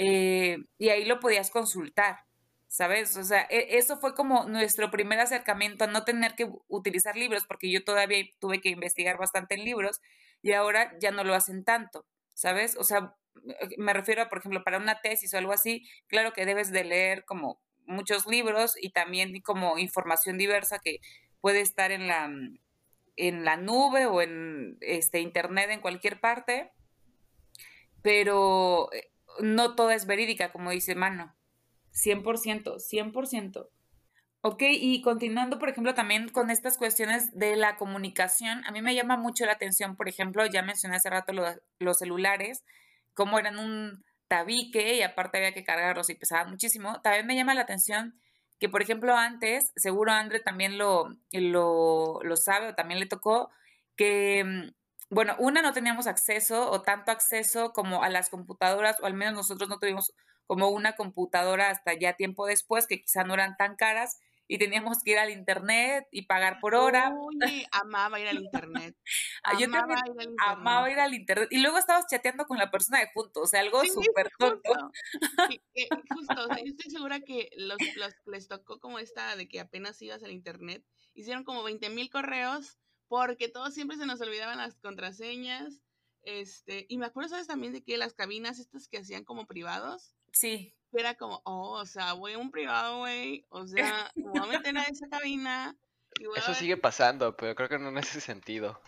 eh, 0.00 0.58
y 0.78 0.88
ahí 0.88 1.04
lo 1.04 1.20
podías 1.20 1.50
consultar, 1.50 2.20
¿sabes? 2.68 3.16
O 3.18 3.24
sea, 3.24 3.46
e- 3.50 3.76
eso 3.78 3.98
fue 3.98 4.14
como 4.14 4.44
nuestro 4.46 4.90
primer 4.90 5.20
acercamiento 5.20 5.84
a 5.84 5.88
no 5.88 6.04
tener 6.04 6.34
que 6.36 6.50
utilizar 6.68 7.16
libros, 7.16 7.44
porque 7.46 7.70
yo 7.70 7.84
todavía 7.84 8.24
tuve 8.40 8.60
que 8.62 8.70
investigar 8.70 9.18
bastante 9.18 9.54
en 9.56 9.64
libros 9.64 10.00
y 10.42 10.52
ahora 10.52 10.96
ya 11.00 11.10
no 11.10 11.22
lo 11.24 11.34
hacen 11.34 11.64
tanto, 11.64 12.06
¿sabes? 12.34 12.76
O 12.78 12.84
sea, 12.84 13.14
me 13.78 13.92
refiero 13.92 14.22
a, 14.22 14.28
por 14.30 14.38
ejemplo, 14.38 14.64
para 14.64 14.78
una 14.78 15.00
tesis 15.02 15.34
o 15.34 15.38
algo 15.38 15.52
así, 15.52 15.86
claro 16.08 16.32
que 16.32 16.46
debes 16.46 16.72
de 16.72 16.84
leer 16.84 17.24
como 17.26 17.60
muchos 17.86 18.26
libros 18.26 18.74
y 18.80 18.90
también 18.90 19.40
como 19.42 19.78
información 19.78 20.38
diversa 20.38 20.78
que 20.78 21.00
puede 21.42 21.60
estar 21.60 21.92
en 21.92 22.06
la, 22.06 22.28
mm, 22.28 22.58
en 23.16 23.44
la 23.44 23.56
nube 23.58 24.06
o 24.06 24.22
en 24.22 24.78
este 24.80 25.20
internet 25.20 25.70
en 25.70 25.80
cualquier 25.80 26.20
parte, 26.20 26.72
pero 28.02 28.92
eh, 28.92 29.09
no 29.42 29.74
toda 29.74 29.94
es 29.94 30.06
verídica, 30.06 30.52
como 30.52 30.70
dice 30.70 30.94
Mano. 30.94 31.34
100%, 31.92 32.78
100%. 32.78 33.70
Ok, 34.42 34.62
y 34.70 35.02
continuando, 35.02 35.58
por 35.58 35.68
ejemplo, 35.68 35.94
también 35.94 36.28
con 36.30 36.50
estas 36.50 36.78
cuestiones 36.78 37.36
de 37.36 37.56
la 37.56 37.76
comunicación, 37.76 38.64
a 38.64 38.70
mí 38.72 38.80
me 38.80 38.94
llama 38.94 39.18
mucho 39.18 39.44
la 39.44 39.52
atención, 39.52 39.96
por 39.96 40.08
ejemplo, 40.08 40.46
ya 40.46 40.62
mencioné 40.62 40.96
hace 40.96 41.10
rato 41.10 41.32
lo- 41.34 41.44
los 41.78 41.98
celulares, 41.98 42.64
cómo 43.14 43.38
eran 43.38 43.58
un 43.58 44.02
tabique 44.28 44.94
y 44.96 45.02
aparte 45.02 45.38
había 45.38 45.52
que 45.52 45.64
cargarlos 45.64 46.08
y 46.08 46.14
pesaban 46.14 46.50
muchísimo. 46.50 47.00
También 47.02 47.26
me 47.26 47.36
llama 47.36 47.52
la 47.54 47.62
atención 47.62 48.18
que, 48.58 48.68
por 48.70 48.80
ejemplo, 48.82 49.14
antes, 49.16 49.72
seguro 49.76 50.12
André 50.12 50.40
también 50.40 50.78
lo, 50.78 51.16
lo, 51.32 52.20
lo 52.22 52.36
sabe 52.36 52.68
o 52.68 52.74
también 52.74 53.00
le 53.00 53.06
tocó, 53.06 53.50
que, 53.96 54.44
mm, 54.44 54.70
bueno, 55.10 55.34
una, 55.38 55.60
no 55.62 55.72
teníamos 55.72 56.06
acceso 56.06 56.70
o 56.70 56.82
tanto 56.82 57.10
acceso 57.10 57.72
como 57.72 58.02
a 58.02 58.08
las 58.08 58.30
computadoras, 58.30 58.96
o 59.00 59.06
al 59.06 59.14
menos 59.14 59.34
nosotros 59.34 59.68
no 59.68 59.78
tuvimos 59.78 60.14
como 60.46 60.68
una 60.68 60.96
computadora 60.96 61.70
hasta 61.70 61.94
ya 61.94 62.14
tiempo 62.14 62.46
después, 62.46 62.86
que 62.86 63.00
quizá 63.00 63.24
no 63.24 63.34
eran 63.34 63.56
tan 63.56 63.76
caras, 63.76 64.18
y 64.46 64.58
teníamos 64.58 65.02
que 65.04 65.12
ir 65.12 65.18
al 65.18 65.30
internet 65.30 66.08
y 66.10 66.22
pagar 66.22 66.58
por 66.60 66.74
hora. 66.74 67.12
Oye, 67.16 67.66
amaba 67.70 68.18
ir 68.18 68.26
al 68.26 68.38
internet. 68.38 68.96
Yo 69.58 69.66
Amaba 69.66 69.94
también 69.94 69.98
ir 70.06 70.20
al 70.20 70.30
internet. 70.30 70.38
amaba 70.38 70.90
ir 70.90 70.98
al 70.98 71.14
internet. 71.14 71.48
Y 71.52 71.60
luego 71.60 71.78
estabas 71.78 72.06
chateando 72.10 72.46
con 72.46 72.58
la 72.58 72.70
persona 72.70 72.98
de 72.98 73.10
junto, 73.14 73.42
o 73.42 73.46
sea, 73.46 73.60
algo 73.60 73.80
Sí, 73.82 73.90
súper 73.90 74.28
tonto. 74.38 74.72
Sí, 75.52 75.62
eh, 75.74 75.88
justo, 76.12 76.34
o 76.42 76.46
sea, 76.48 76.58
yo 76.58 76.64
estoy 76.66 76.90
segura 76.90 77.20
que 77.20 77.50
los, 77.56 77.78
les 78.26 78.48
tocó 78.48 78.80
como 78.80 78.98
esta 78.98 79.36
de 79.36 79.48
que 79.48 79.60
apenas 79.60 80.02
ibas 80.02 80.22
al 80.24 80.32
internet, 80.32 80.84
hicieron 81.14 81.44
como 81.44 81.62
20 81.62 81.88
mil 81.90 82.10
correos 82.10 82.78
porque 83.10 83.48
todos 83.48 83.74
siempre 83.74 83.96
se 83.96 84.06
nos 84.06 84.20
olvidaban 84.20 84.58
las 84.58 84.76
contraseñas. 84.76 85.82
Este, 86.22 86.86
y 86.88 86.96
me 86.96 87.06
acuerdo, 87.06 87.30
¿sabes? 87.30 87.48
También 87.48 87.72
de 87.72 87.82
que 87.82 87.98
las 87.98 88.14
cabinas 88.14 88.60
estas 88.60 88.86
que 88.86 88.98
hacían 88.98 89.24
como 89.24 89.46
privados, 89.46 90.14
Sí. 90.32 90.72
Era 90.92 91.14
como, 91.14 91.42
oh, 91.44 91.72
o 91.72 91.86
sea, 91.86 92.12
voy 92.14 92.34
a 92.34 92.38
un 92.38 92.50
privado, 92.50 92.98
güey. 92.98 93.44
O 93.48 93.66
sea, 93.66 94.12
me 94.14 94.30
voy 94.30 94.40
a 94.40 94.46
meter 94.46 94.78
a 94.78 94.84
esa 94.84 95.08
cabina. 95.08 95.76
Eso 96.36 96.54
sigue 96.54 96.76
pasando, 96.76 97.36
pero 97.36 97.54
creo 97.54 97.68
que 97.68 97.78
no 97.78 97.88
en 97.88 97.98
ese 97.98 98.20
sentido. 98.20 98.80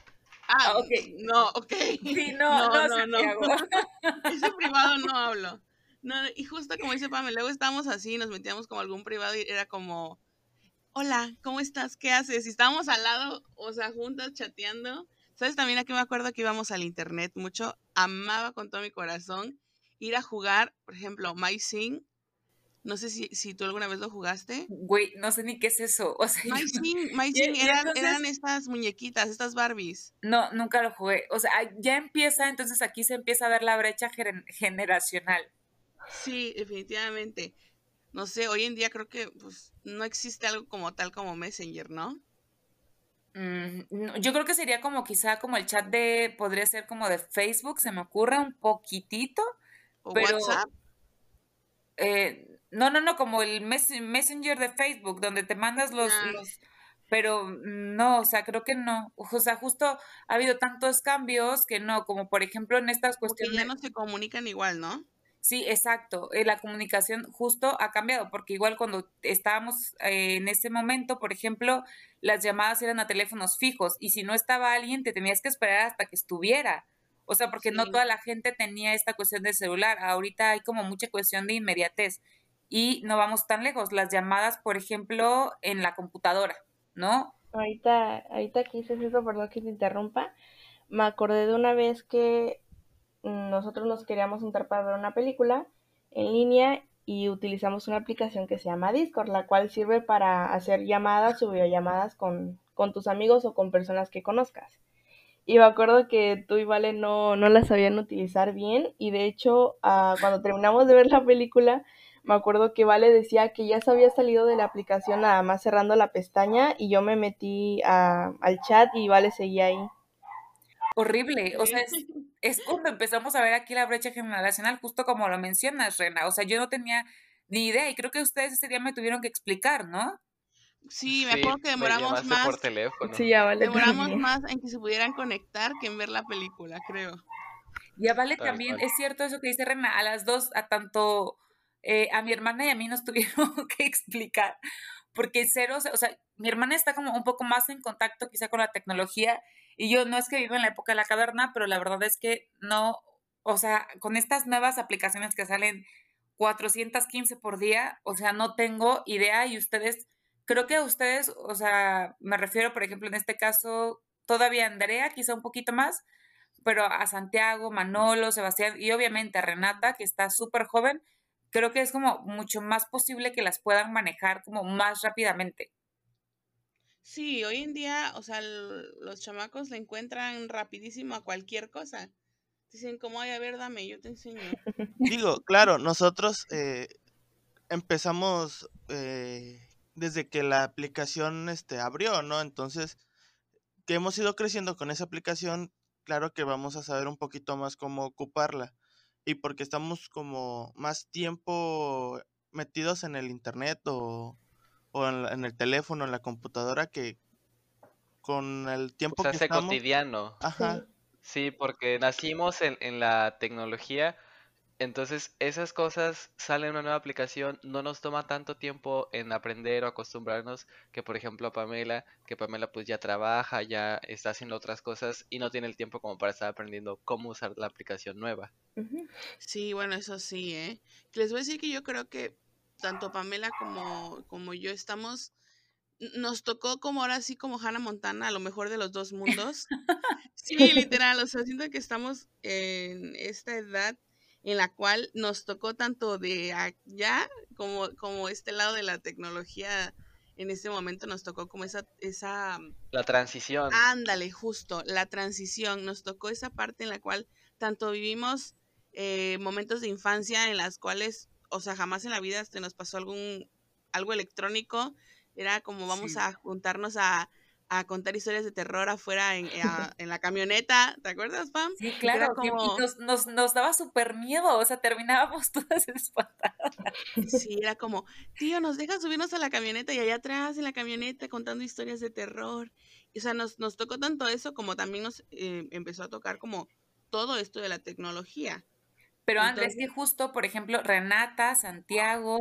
Ah, 0.49 0.79
ok. 0.79 0.89
No, 1.19 1.49
ok. 1.51 1.73
Sí, 2.03 2.33
no, 2.39 2.89
no, 2.89 3.07
no. 3.07 3.07
no, 3.07 3.21
Ese 4.25 4.53
privado 4.53 4.99
no 4.99 5.17
hablo. 5.17 5.61
No, 6.03 6.15
y 6.35 6.45
justo 6.45 6.77
como 6.81 6.93
dice 6.93 7.09
Pamela, 7.09 7.35
luego 7.35 7.49
estábamos 7.49 7.89
así, 7.89 8.19
nos 8.19 8.29
metíamos 8.29 8.67
como 8.67 8.81
algún 8.81 9.05
privado 9.05 9.37
y 9.37 9.43
era 9.43 9.67
como, 9.67 10.21
hola, 10.95 11.35
¿cómo 11.43 11.61
estás? 11.61 11.97
¿Qué 11.97 12.13
haces? 12.13 12.47
Y 12.47 12.51
estábamos 12.51 12.89
al 12.89 13.03
lado, 13.03 13.43
o 13.55 13.73
sea, 13.73 13.93
juntas 13.93 14.33
chateando. 14.35 15.09
¿Sabes 15.35 15.57
también 15.57 15.79
aquí 15.79 15.93
me 15.93 15.99
acuerdo 15.99 16.33
que 16.33 16.43
íbamos 16.43 16.71
al 16.71 16.83
internet 16.83 17.33
mucho? 17.35 17.77
Amaba 17.95 18.53
con 18.53 18.71
todo 18.71 18.83
mi 18.83 18.91
corazón 18.91 19.59
ir 19.99 20.17
a 20.17 20.23
jugar, 20.23 20.75
por 20.85 20.95
ejemplo, 20.95 21.35
MySing. 21.35 22.07
No 22.85 22.97
sé 22.97 23.11
si, 23.11 23.29
si 23.29 23.55
tú 23.55 23.65
alguna 23.65 23.87
vez 23.87 24.01
lo 24.01 24.11
jugaste. 24.11 24.67
Güey, 24.69 25.13
no 25.17 25.31
sé 25.31 25.45
ni 25.45 25.61
qué 25.61 25.69
es 25.69 25.79
eso. 25.81 26.17
O 26.19 26.27
sea, 26.27 26.43
MySing, 26.55 27.17
MySing 27.17 27.57
eran, 27.57 27.97
eran 27.97 28.25
estas 28.27 28.67
muñequitas, 28.67 29.29
estas 29.29 29.55
Barbies. 29.55 30.15
No, 30.21 30.51
nunca 30.53 30.83
lo 30.83 30.93
jugué. 30.93 31.27
O 31.31 31.39
sea, 31.39 31.51
ya 31.79 31.97
empieza, 31.97 32.49
entonces 32.49 32.83
aquí 32.83 33.05
se 33.05 33.15
empieza 33.15 33.47
a 33.47 33.51
ver 33.51 33.63
la 33.63 33.77
brecha 33.77 34.11
generacional. 34.49 35.43
Sí, 36.25 36.53
definitivamente. 36.57 37.55
No 38.13 38.27
sé, 38.27 38.49
hoy 38.49 38.65
en 38.65 38.75
día 38.75 38.91
creo 38.91 39.09
que 39.09 39.29
pues, 39.41 39.73
no 39.85 40.05
existe 40.05 40.47
algo 40.47 40.67
como 40.67 40.95
tal 40.95 41.13
como 41.13 41.35
Messenger, 41.35 41.91
¿no? 41.91 42.21
Mm, 43.35 44.21
yo 44.21 44.33
creo 44.33 44.45
que 44.45 44.55
sería 44.55 44.81
como 44.81 45.05
quizá 45.05 45.39
como 45.39 45.57
el 45.57 45.67
chat 45.67 45.87
de, 45.87 46.35
podría 46.37 46.67
ser 46.67 46.87
como 46.87 47.09
de 47.09 47.19
Facebook, 47.19 47.81
se 47.81 47.93
me 47.93 48.03
ocurre 48.03 48.39
un 48.39 48.53
poquitito. 48.55 49.43
¿O 50.03 50.13
WhatsApp? 50.13 50.69
Eh, 51.97 52.61
no, 52.71 52.91
no, 52.91 53.01
no, 53.01 53.17
como 53.17 53.43
el 53.43 53.63
Messenger 53.63 54.59
de 54.59 54.71
Facebook, 54.71 55.21
donde 55.21 55.43
te 55.43 55.55
mandas 55.55 55.93
los, 55.93 56.13
ah. 56.13 56.31
los 56.33 56.61
pero 57.13 57.51
no, 57.51 58.21
o 58.21 58.25
sea, 58.25 58.43
creo 58.43 58.65
que 58.65 58.75
no. 58.75 59.13
O 59.17 59.39
sea, 59.39 59.57
justo 59.57 59.85
ha 59.87 60.35
habido 60.35 60.57
tantos 60.57 61.03
cambios 61.03 61.67
que 61.67 61.79
no, 61.79 62.07
como 62.07 62.31
por 62.31 62.43
ejemplo 62.43 62.79
en 62.79 62.89
estas 62.89 63.19
cuestiones. 63.19 63.55
ya 63.55 63.67
no 63.67 63.77
se 63.77 63.93
comunican 63.93 64.47
igual, 64.47 64.81
¿no? 64.81 65.05
Sí, 65.43 65.65
exacto. 65.67 66.33
Eh, 66.33 66.45
la 66.45 66.61
comunicación 66.61 67.25
justo 67.33 67.77
ha 67.81 67.91
cambiado, 67.91 68.31
porque 68.31 68.55
igual 68.55 68.77
cuando 68.77 69.09
estábamos 69.23 69.97
eh, 69.99 70.37
en 70.37 70.47
ese 70.47 70.71
momento, 70.71 71.19
por 71.19 71.33
ejemplo, 71.33 71.83
las 72.21 72.45
llamadas 72.45 72.81
eran 72.81 73.01
a 73.01 73.09
teléfonos 73.09 73.59
fijos 73.59 73.97
y 73.99 74.11
si 74.11 74.23
no 74.23 74.35
estaba 74.35 74.73
alguien, 74.73 75.03
te 75.03 75.13
tenías 75.13 75.43
que 75.43 75.49
esperar 75.49 75.89
hasta 75.89 76.07
que 76.07 76.15
estuviera. 76.15 76.87
O 77.25 77.35
sea, 77.35 77.51
porque 77.51 77.73
no 77.73 77.87
toda 77.87 78.05
la 78.05 78.19
gente 78.19 78.53
tenía 78.57 78.95
esta 78.95 79.15
cuestión 79.15 79.43
de 79.43 79.53
celular. 79.53 79.99
Ahorita 79.99 80.53
hay 80.53 80.61
como 80.61 80.85
mucha 80.85 81.11
cuestión 81.11 81.49
de 81.49 81.55
inmediatez 81.55 82.23
y 82.69 83.03
no 83.05 83.17
vamos 83.17 83.49
tan 83.49 83.65
lejos. 83.65 83.91
Las 83.91 84.13
llamadas, 84.13 84.59
por 84.59 84.77
ejemplo, 84.77 85.51
en 85.61 85.83
la 85.83 85.97
computadora, 85.97 86.55
¿no? 86.95 87.35
Ahorita, 87.53 88.19
ahorita 88.31 88.63
que 88.63 88.79
dices 88.79 89.01
eso, 89.01 89.25
perdón 89.25 89.49
que 89.49 89.61
te 89.61 89.69
interrumpa, 89.69 90.33
me 90.89 91.03
acordé 91.03 91.49
de 91.49 91.55
una 91.55 91.75
vez 91.75 92.05
que 92.05 92.62
nosotros 93.23 93.87
nos 93.87 94.05
queríamos 94.05 94.41
juntar 94.41 94.69
para 94.69 94.85
ver 94.85 94.95
una 94.95 95.15
película 95.15 95.67
en 96.11 96.33
línea 96.33 96.83
y 97.05 97.29
utilizamos 97.29 97.89
una 97.89 97.99
aplicación 97.99 98.47
que 98.47 98.59
se 98.59 98.69
llama 98.69 98.93
Discord, 98.93 99.29
la 99.29 99.47
cual 99.47 99.71
sirve 99.71 100.01
para 100.01 100.53
hacer 100.53 100.85
llamadas 100.85 101.43
o 101.43 101.51
videollamadas 101.51 102.15
con, 102.15 102.59
con 102.75 102.93
tus 102.93 103.07
amigos 103.07 103.45
o 103.45 103.55
con 103.55 103.71
personas 103.71 104.11
que 104.11 104.23
conozcas. 104.23 104.79
Y 105.45 105.59
me 105.59 105.65
acuerdo 105.65 106.07
que 106.07 106.45
tú 106.47 106.57
y 106.57 106.65
Vale 106.65 106.93
no, 106.93 107.35
no 107.35 107.49
la 107.49 107.65
sabían 107.65 107.99
utilizar 107.99 108.53
bien 108.53 108.95
y 108.99 109.11
de 109.11 109.25
hecho 109.25 109.77
ah, 109.83 110.15
cuando 110.21 110.41
terminamos 110.41 110.87
de 110.87 110.95
ver 110.95 111.07
la 111.09 111.25
película 111.25 111.85
me 112.23 112.35
acuerdo 112.35 112.73
que 112.73 112.85
Vale 112.85 113.11
decía 113.11 113.53
que 113.53 113.67
ya 113.67 113.81
se 113.81 113.91
había 113.91 114.09
salido 114.11 114.47
de 114.47 114.55
la 114.55 114.65
aplicación 114.65 115.23
nada 115.23 115.43
más 115.43 115.63
cerrando 115.63 115.97
la 115.97 116.13
pestaña 116.13 116.75
y 116.79 116.89
yo 116.89 117.03
me 117.03 117.17
metí 117.17 117.83
al 117.83 118.61
chat 118.67 118.91
y 118.95 119.09
Vale 119.09 119.33
seguía 119.33 119.67
ahí 119.67 119.79
horrible. 120.95 121.57
O 121.59 121.67
sea, 121.67 121.81
es, 122.41 122.61
cuando 122.65 122.89
empezamos 122.89 123.35
a 123.35 123.43
ver 123.43 123.55
aquí 123.55 123.75
la 123.75 123.87
brecha 123.87 124.11
generacional, 124.11 124.79
justo 124.81 125.05
como 125.05 125.29
lo 125.29 125.39
mencionas, 125.39 125.99
Rena. 125.99 126.27
O 126.27 126.33
sea, 126.33 126.45
yo 126.45 126.59
no 126.59 126.69
tenía 126.69 127.05
ni 127.49 127.67
idea 127.67 127.89
y 127.91 127.95
creo 127.95 128.11
que 128.11 128.23
ustedes 128.23 128.55
ese 128.55 128.69
día 128.69 128.81
me 128.81 128.93
tuvieron 128.93 129.21
que 129.21 129.29
explicar, 129.29 129.89
¿no? 129.89 130.21
Sí, 130.89 131.25
me 131.27 131.41
acuerdo 131.41 131.59
que 131.59 131.71
demoramos 131.71 132.25
más. 132.25 132.45
Por 132.45 132.59
teléfono. 132.59 133.15
Sí, 133.15 133.29
ya 133.29 133.45
vale. 133.45 133.61
Demoramos 133.61 134.17
más 134.17 134.41
en 134.49 134.61
que 134.61 134.69
se 134.69 134.79
pudieran 134.79 135.13
conectar 135.13 135.73
que 135.81 135.87
en 135.87 135.99
ver 135.99 136.09
la 136.09 136.25
película, 136.25 136.81
creo. 136.87 137.13
Ya 137.97 138.15
vale 138.15 138.37
también, 138.37 138.81
es 138.81 138.93
cierto 138.97 139.25
eso 139.25 139.41
que 139.41 139.49
dice 139.49 139.65
Rena, 139.65 139.99
a 139.99 140.03
las 140.03 140.25
dos, 140.25 140.51
a 140.55 140.69
tanto 140.69 141.39
eh, 141.83 142.09
a 142.13 142.23
mi 142.23 142.33
hermana 142.33 142.67
y 142.67 142.71
a 142.71 142.75
mí 142.75 142.89
nos 142.89 143.05
tuvieron 143.05 143.55
que 143.77 143.85
explicar, 143.85 144.57
porque 145.13 145.47
cero, 145.47 145.77
o 145.93 145.97
sea, 145.97 146.17
mi 146.37 146.49
hermana 146.49 146.75
está 146.75 146.95
como 146.95 147.13
un 147.13 147.25
poco 147.25 147.45
más 147.45 147.69
en 147.69 147.81
contacto 147.81 148.29
quizá 148.31 148.49
con 148.49 148.61
la 148.61 148.73
tecnología 148.73 149.43
y 149.83 149.89
yo 149.89 150.05
no 150.05 150.17
es 150.17 150.29
que 150.29 150.37
vivo 150.37 150.55
en 150.55 150.63
la 150.63 150.69
época 150.69 150.93
de 150.93 150.97
la 150.97 151.05
caverna, 151.05 151.51
pero 151.53 151.67
la 151.67 151.77
verdad 151.77 152.01
es 152.05 152.17
que 152.17 152.49
no, 152.61 153.01
o 153.43 153.57
sea, 153.57 153.89
con 153.99 154.17
estas 154.17 154.47
nuevas 154.47 154.79
aplicaciones 154.79 155.35
que 155.35 155.45
salen 155.45 155.85
415 156.37 157.35
por 157.35 157.59
día, 157.59 158.01
o 158.05 158.15
sea, 158.15 158.33
no 158.33 158.55
tengo 158.55 159.03
idea 159.07 159.45
y 159.47 159.59
ustedes, 159.59 160.07
creo 160.45 160.69
que 160.69 160.79
ustedes, 160.79 161.33
o 161.37 161.57
sea, 161.57 162.15
me 162.21 162.37
refiero, 162.37 162.73
por 162.73 162.85
ejemplo, 162.85 163.09
en 163.09 163.15
este 163.15 163.37
caso, 163.37 164.01
todavía 164.25 164.67
Andrea, 164.67 165.11
quizá 165.11 165.35
un 165.35 165.43
poquito 165.43 165.73
más, 165.73 166.05
pero 166.63 166.85
a 166.85 167.05
Santiago, 167.09 167.73
Manolo, 167.73 168.31
Sebastián 168.31 168.81
y 168.81 168.93
obviamente 168.93 169.41
a 169.41 169.43
Renata, 169.43 169.95
que 169.95 170.05
está 170.05 170.31
súper 170.31 170.67
joven, 170.67 171.03
creo 171.51 171.73
que 171.73 171.81
es 171.81 171.91
como 171.91 172.21
mucho 172.21 172.61
más 172.61 172.87
posible 172.87 173.33
que 173.33 173.43
las 173.43 173.61
puedan 173.61 173.93
manejar 173.93 174.45
como 174.45 174.63
más 174.63 175.03
rápidamente. 175.03 175.73
Sí, 177.03 177.43
hoy 177.45 177.59
en 177.59 177.75
día, 177.75 178.13
o 178.17 178.23
sea, 178.23 178.41
los 178.41 179.21
chamacos 179.21 179.71
le 179.71 179.77
encuentran 179.77 180.49
rapidísimo 180.49 181.15
a 181.15 181.25
cualquier 181.25 181.69
cosa. 181.69 182.11
Dicen 182.71 182.97
como, 182.97 183.21
ay, 183.21 183.33
a 183.33 183.39
ver, 183.39 183.59
dame, 183.59 183.87
yo 183.87 184.01
te 184.01 184.09
enseño. 184.09 184.41
Digo, 184.99 185.43
claro, 185.43 185.79
nosotros 185.79 186.47
eh, 186.51 186.89
empezamos 187.69 188.71
eh, 188.89 189.69
desde 189.95 190.29
que 190.29 190.43
la 190.43 190.63
aplicación 190.65 191.49
este, 191.49 191.81
abrió, 191.81 192.23
¿no? 192.23 192.41
Entonces, 192.41 192.99
que 193.85 193.95
hemos 193.95 194.17
ido 194.17 194.37
creciendo 194.37 194.77
con 194.77 194.91
esa 194.91 195.05
aplicación, 195.05 195.73
claro 196.05 196.33
que 196.33 196.45
vamos 196.45 196.77
a 196.77 196.83
saber 196.83 197.09
un 197.09 197.17
poquito 197.17 197.57
más 197.57 197.77
cómo 197.77 198.05
ocuparla. 198.05 198.73
Y 199.25 199.35
porque 199.35 199.65
estamos 199.65 200.09
como 200.09 200.73
más 200.77 201.09
tiempo 201.09 202.21
metidos 202.53 203.05
en 203.05 203.17
el 203.17 203.31
internet 203.31 203.81
o 203.87 204.39
o 204.93 205.09
en, 205.09 205.45
el 205.45 205.57
teléfono, 205.57 206.05
en 206.05 206.11
la 206.11 206.21
computadora, 206.21 206.87
que 206.87 207.19
con 208.21 208.69
el 208.69 208.95
tiempo 208.95 209.23
que 209.23 209.31
estamos... 209.31 209.65
cotidiano. 209.65 210.37
Ajá. 210.41 210.87
Sí, 211.21 211.51
porque 211.51 211.99
nacimos 211.99 212.61
en, 212.63 212.77
en 212.81 213.01
la 213.01 213.39
tecnología, 213.39 214.17
entonces 214.83 215.37
esas 215.39 215.73
cosas 215.73 216.33
salen 216.37 216.71
en 216.71 216.73
una 216.73 216.83
nueva 216.83 216.97
aplicación, 216.97 217.61
no 217.63 217.85
nos 217.85 218.01
toma 218.01 218.27
tanto 218.27 218.57
tiempo 218.57 219.09
en 219.13 219.31
aprender 219.31 219.85
o 219.85 219.87
acostumbrarnos 219.87 220.67
que 220.91 221.05
por 221.05 221.17
ejemplo 221.17 221.47
a 221.47 221.53
Pamela, 221.53 222.05
que 222.27 222.37
Pamela 222.37 222.73
pues 222.73 222.87
ya 222.87 222.99
trabaja, 222.99 223.63
ya 223.63 224.01
está 224.09 224.31
haciendo 224.31 224.57
otras 224.57 224.83
cosas 224.83 225.25
y 225.31 225.39
no 225.39 225.51
tiene 225.51 225.69
el 225.69 225.77
tiempo 225.77 226.01
como 226.01 226.19
para 226.19 226.33
estar 226.33 226.49
aprendiendo 226.49 227.01
cómo 227.05 227.31
usar 227.31 227.53
la 227.57 227.67
aplicación 227.67 228.19
nueva. 228.19 228.53
Sí, 229.39 229.73
bueno, 229.73 229.95
eso 229.95 230.19
sí, 230.19 230.53
¿eh? 230.55 230.81
Les 231.15 231.31
voy 231.31 231.39
a 231.39 231.45
decir 231.45 231.61
que 231.61 231.71
yo 231.71 231.85
creo 231.85 232.09
que 232.09 232.37
tanto 232.83 233.13
Pamela 233.13 233.51
como, 233.59 234.25
como 234.27 234.53
yo 234.53 234.71
estamos, 234.71 235.33
nos 236.17 236.43
tocó 236.43 236.81
como 236.81 237.03
ahora 237.03 237.23
sí 237.23 237.37
como 237.37 237.61
Hannah 237.61 237.79
Montana, 237.79 238.29
a 238.29 238.33
lo 238.33 238.41
mejor 238.41 238.69
de 238.69 238.77
los 238.77 238.93
dos 238.93 239.13
mundos. 239.13 239.67
sí, 240.35 240.57
literal, 240.75 241.19
o 241.21 241.27
sea, 241.27 241.45
siento 241.45 241.71
que 241.71 241.79
estamos 241.79 242.29
en 242.43 243.15
esta 243.17 243.57
edad 243.57 243.97
en 244.43 244.57
la 244.57 244.75
cual 244.75 245.11
nos 245.15 245.45
tocó 245.45 245.75
tanto 245.75 246.19
de 246.19 246.53
allá 246.53 247.31
como, 247.57 247.89
como 247.97 248.29
este 248.29 248.53
lado 248.53 248.75
de 248.75 248.83
la 248.83 248.99
tecnología 248.99 249.95
en 250.37 250.51
este 250.51 250.71
momento 250.71 251.07
nos 251.07 251.23
tocó 251.23 251.49
como 251.49 251.65
esa, 251.65 251.87
esa... 252.01 252.59
La 252.91 253.05
transición. 253.05 253.71
Ándale, 253.73 254.31
justo, 254.31 254.83
la 254.87 255.07
transición. 255.07 255.85
Nos 255.85 256.03
tocó 256.03 256.31
esa 256.31 256.51
parte 256.51 256.85
en 256.85 256.91
la 256.91 257.01
cual 257.01 257.27
tanto 257.59 257.91
vivimos 257.91 258.55
eh, 258.93 259.39
momentos 259.41 259.81
de 259.81 259.89
infancia 259.89 260.51
en 260.51 260.57
las 260.57 260.79
cuales 260.79 261.29
o 261.53 261.61
sea, 261.61 261.77
jamás 261.77 262.05
en 262.05 262.11
la 262.11 262.21
vida 262.21 262.45
se 262.45 262.61
nos 262.61 262.75
pasó 262.75 262.97
algún, 262.97 263.49
algo 263.93 264.13
electrónico. 264.13 264.95
Era 265.35 265.61
como 265.61 265.87
vamos 265.87 266.17
a 266.17 266.33
juntarnos 266.33 266.97
a, 266.97 267.31
contar 267.87 268.15
historias 268.15 268.45
de 268.45 268.53
terror 268.53 268.91
afuera 268.91 269.37
en, 269.37 269.49
en, 269.97 270.09
la 270.11 270.19
camioneta, 270.21 270.95
¿te 271.03 271.09
acuerdas, 271.09 271.51
Pam? 271.51 271.73
Sí, 271.79 271.91
claro, 272.01 272.35
como... 272.35 272.77
nos, 272.99 273.27
nos, 273.27 273.55
daba 273.55 273.73
súper 273.73 274.15
miedo, 274.15 274.59
o 274.59 274.65
sea, 274.67 274.77
terminábamos 274.77 275.51
todas 275.53 275.89
espantadas. 275.89 276.77
Sí, 277.29 277.61
era 277.63 277.77
como, 277.77 278.05
tío, 278.39 278.61
nos 278.61 278.77
deja 278.77 279.01
subirnos 279.01 279.33
a 279.33 279.39
la 279.39 279.49
camioneta 279.49 279.95
y 279.95 280.01
allá 280.01 280.17
atrás 280.17 280.59
en 280.59 280.65
la 280.65 280.75
camioneta 280.75 281.29
contando 281.29 281.65
historias 281.65 282.01
de 282.01 282.11
terror. 282.11 282.71
o 283.17 283.21
sea, 283.21 283.33
nos, 283.33 283.59
nos 283.59 283.79
tocó 283.79 283.99
tanto 283.99 284.29
eso 284.29 284.53
como 284.53 284.77
también 284.77 285.05
nos 285.05 285.25
eh, 285.31 285.67
empezó 285.71 286.03
a 286.03 286.11
tocar 286.11 286.37
como 286.37 286.69
todo 287.09 287.39
esto 287.39 287.61
de 287.61 287.71
la 287.71 287.79
tecnología. 287.79 288.67
Pero 289.25 289.41
Andrés, 289.41 289.77
que 289.79 289.87
justo, 289.87 290.33
por 290.33 290.45
ejemplo, 290.45 290.83
Renata, 290.83 291.55
Santiago, 291.55 292.39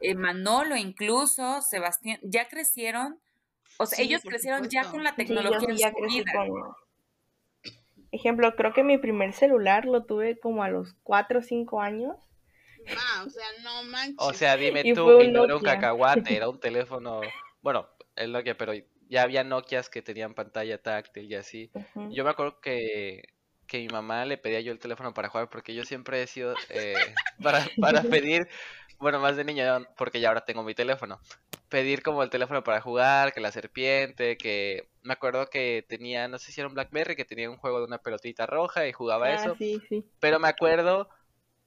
eh, 0.00 0.14
Manolo 0.14 0.76
incluso, 0.76 1.62
Sebastián, 1.62 2.18
ya 2.22 2.48
crecieron, 2.48 3.20
o 3.78 3.86
sea, 3.86 4.04
ellos 4.04 4.22
crecieron 4.22 4.68
ya 4.68 4.84
con 4.84 5.02
la 5.02 5.14
tecnología 5.14 5.74
ya 5.74 5.92
Ejemplo, 8.12 8.54
creo 8.56 8.72
que 8.72 8.82
mi 8.82 8.98
primer 8.98 9.32
celular 9.32 9.84
lo 9.84 10.04
tuve 10.04 10.38
como 10.38 10.64
a 10.64 10.68
los 10.68 10.94
4 11.04 11.38
o 11.38 11.42
5 11.42 11.80
años. 11.80 12.16
Ah, 12.88 13.24
o 13.24 13.30
sea, 13.30 13.46
no 13.62 13.84
manches. 13.84 14.16
O 14.18 14.32
sea, 14.32 14.56
dime 14.56 14.82
tú, 14.94 15.20
y 15.20 15.28
no 15.28 15.44
era 15.44 15.56
un 15.56 15.62
cacahuate, 15.62 16.36
era 16.36 16.48
un 16.48 16.58
teléfono, 16.58 17.20
bueno, 17.62 17.88
el 18.16 18.32
Nokia, 18.32 18.56
pero 18.56 18.72
ya 19.08 19.22
había 19.22 19.44
Nokias 19.44 19.88
que 19.88 20.02
tenían 20.02 20.34
pantalla 20.34 20.82
táctil 20.82 21.30
y 21.30 21.34
así. 21.34 21.70
Yo 22.10 22.24
me 22.24 22.30
acuerdo 22.30 22.60
que, 22.60 23.22
que 23.70 23.78
mi 23.78 23.88
mamá 23.88 24.24
le 24.24 24.36
pedía 24.36 24.60
yo 24.60 24.72
el 24.72 24.80
teléfono 24.80 25.14
para 25.14 25.28
jugar 25.28 25.48
porque 25.48 25.74
yo 25.74 25.84
siempre 25.84 26.20
he 26.22 26.26
sido 26.26 26.54
eh, 26.70 26.94
para, 27.40 27.64
para 27.80 28.02
pedir, 28.02 28.48
bueno, 28.98 29.20
más 29.20 29.36
de 29.36 29.44
niño, 29.44 29.86
porque 29.96 30.20
ya 30.20 30.28
ahora 30.28 30.44
tengo 30.44 30.64
mi 30.64 30.74
teléfono, 30.74 31.20
pedir 31.68 32.02
como 32.02 32.24
el 32.24 32.30
teléfono 32.30 32.64
para 32.64 32.80
jugar, 32.80 33.32
que 33.32 33.40
la 33.40 33.52
serpiente, 33.52 34.36
que 34.36 34.88
me 35.02 35.12
acuerdo 35.12 35.48
que 35.48 35.86
tenía, 35.88 36.26
no 36.26 36.38
sé 36.38 36.50
si 36.50 36.60
era 36.60 36.68
un 36.68 36.74
Blackberry, 36.74 37.14
que 37.14 37.24
tenía 37.24 37.48
un 37.48 37.58
juego 37.58 37.78
de 37.78 37.84
una 37.84 37.98
pelotita 37.98 38.44
roja 38.44 38.88
y 38.88 38.92
jugaba 38.92 39.26
ah, 39.26 39.34
eso. 39.34 39.54
Sí, 39.56 39.80
sí. 39.88 40.04
Pero 40.18 40.40
me 40.40 40.48
acuerdo 40.48 41.08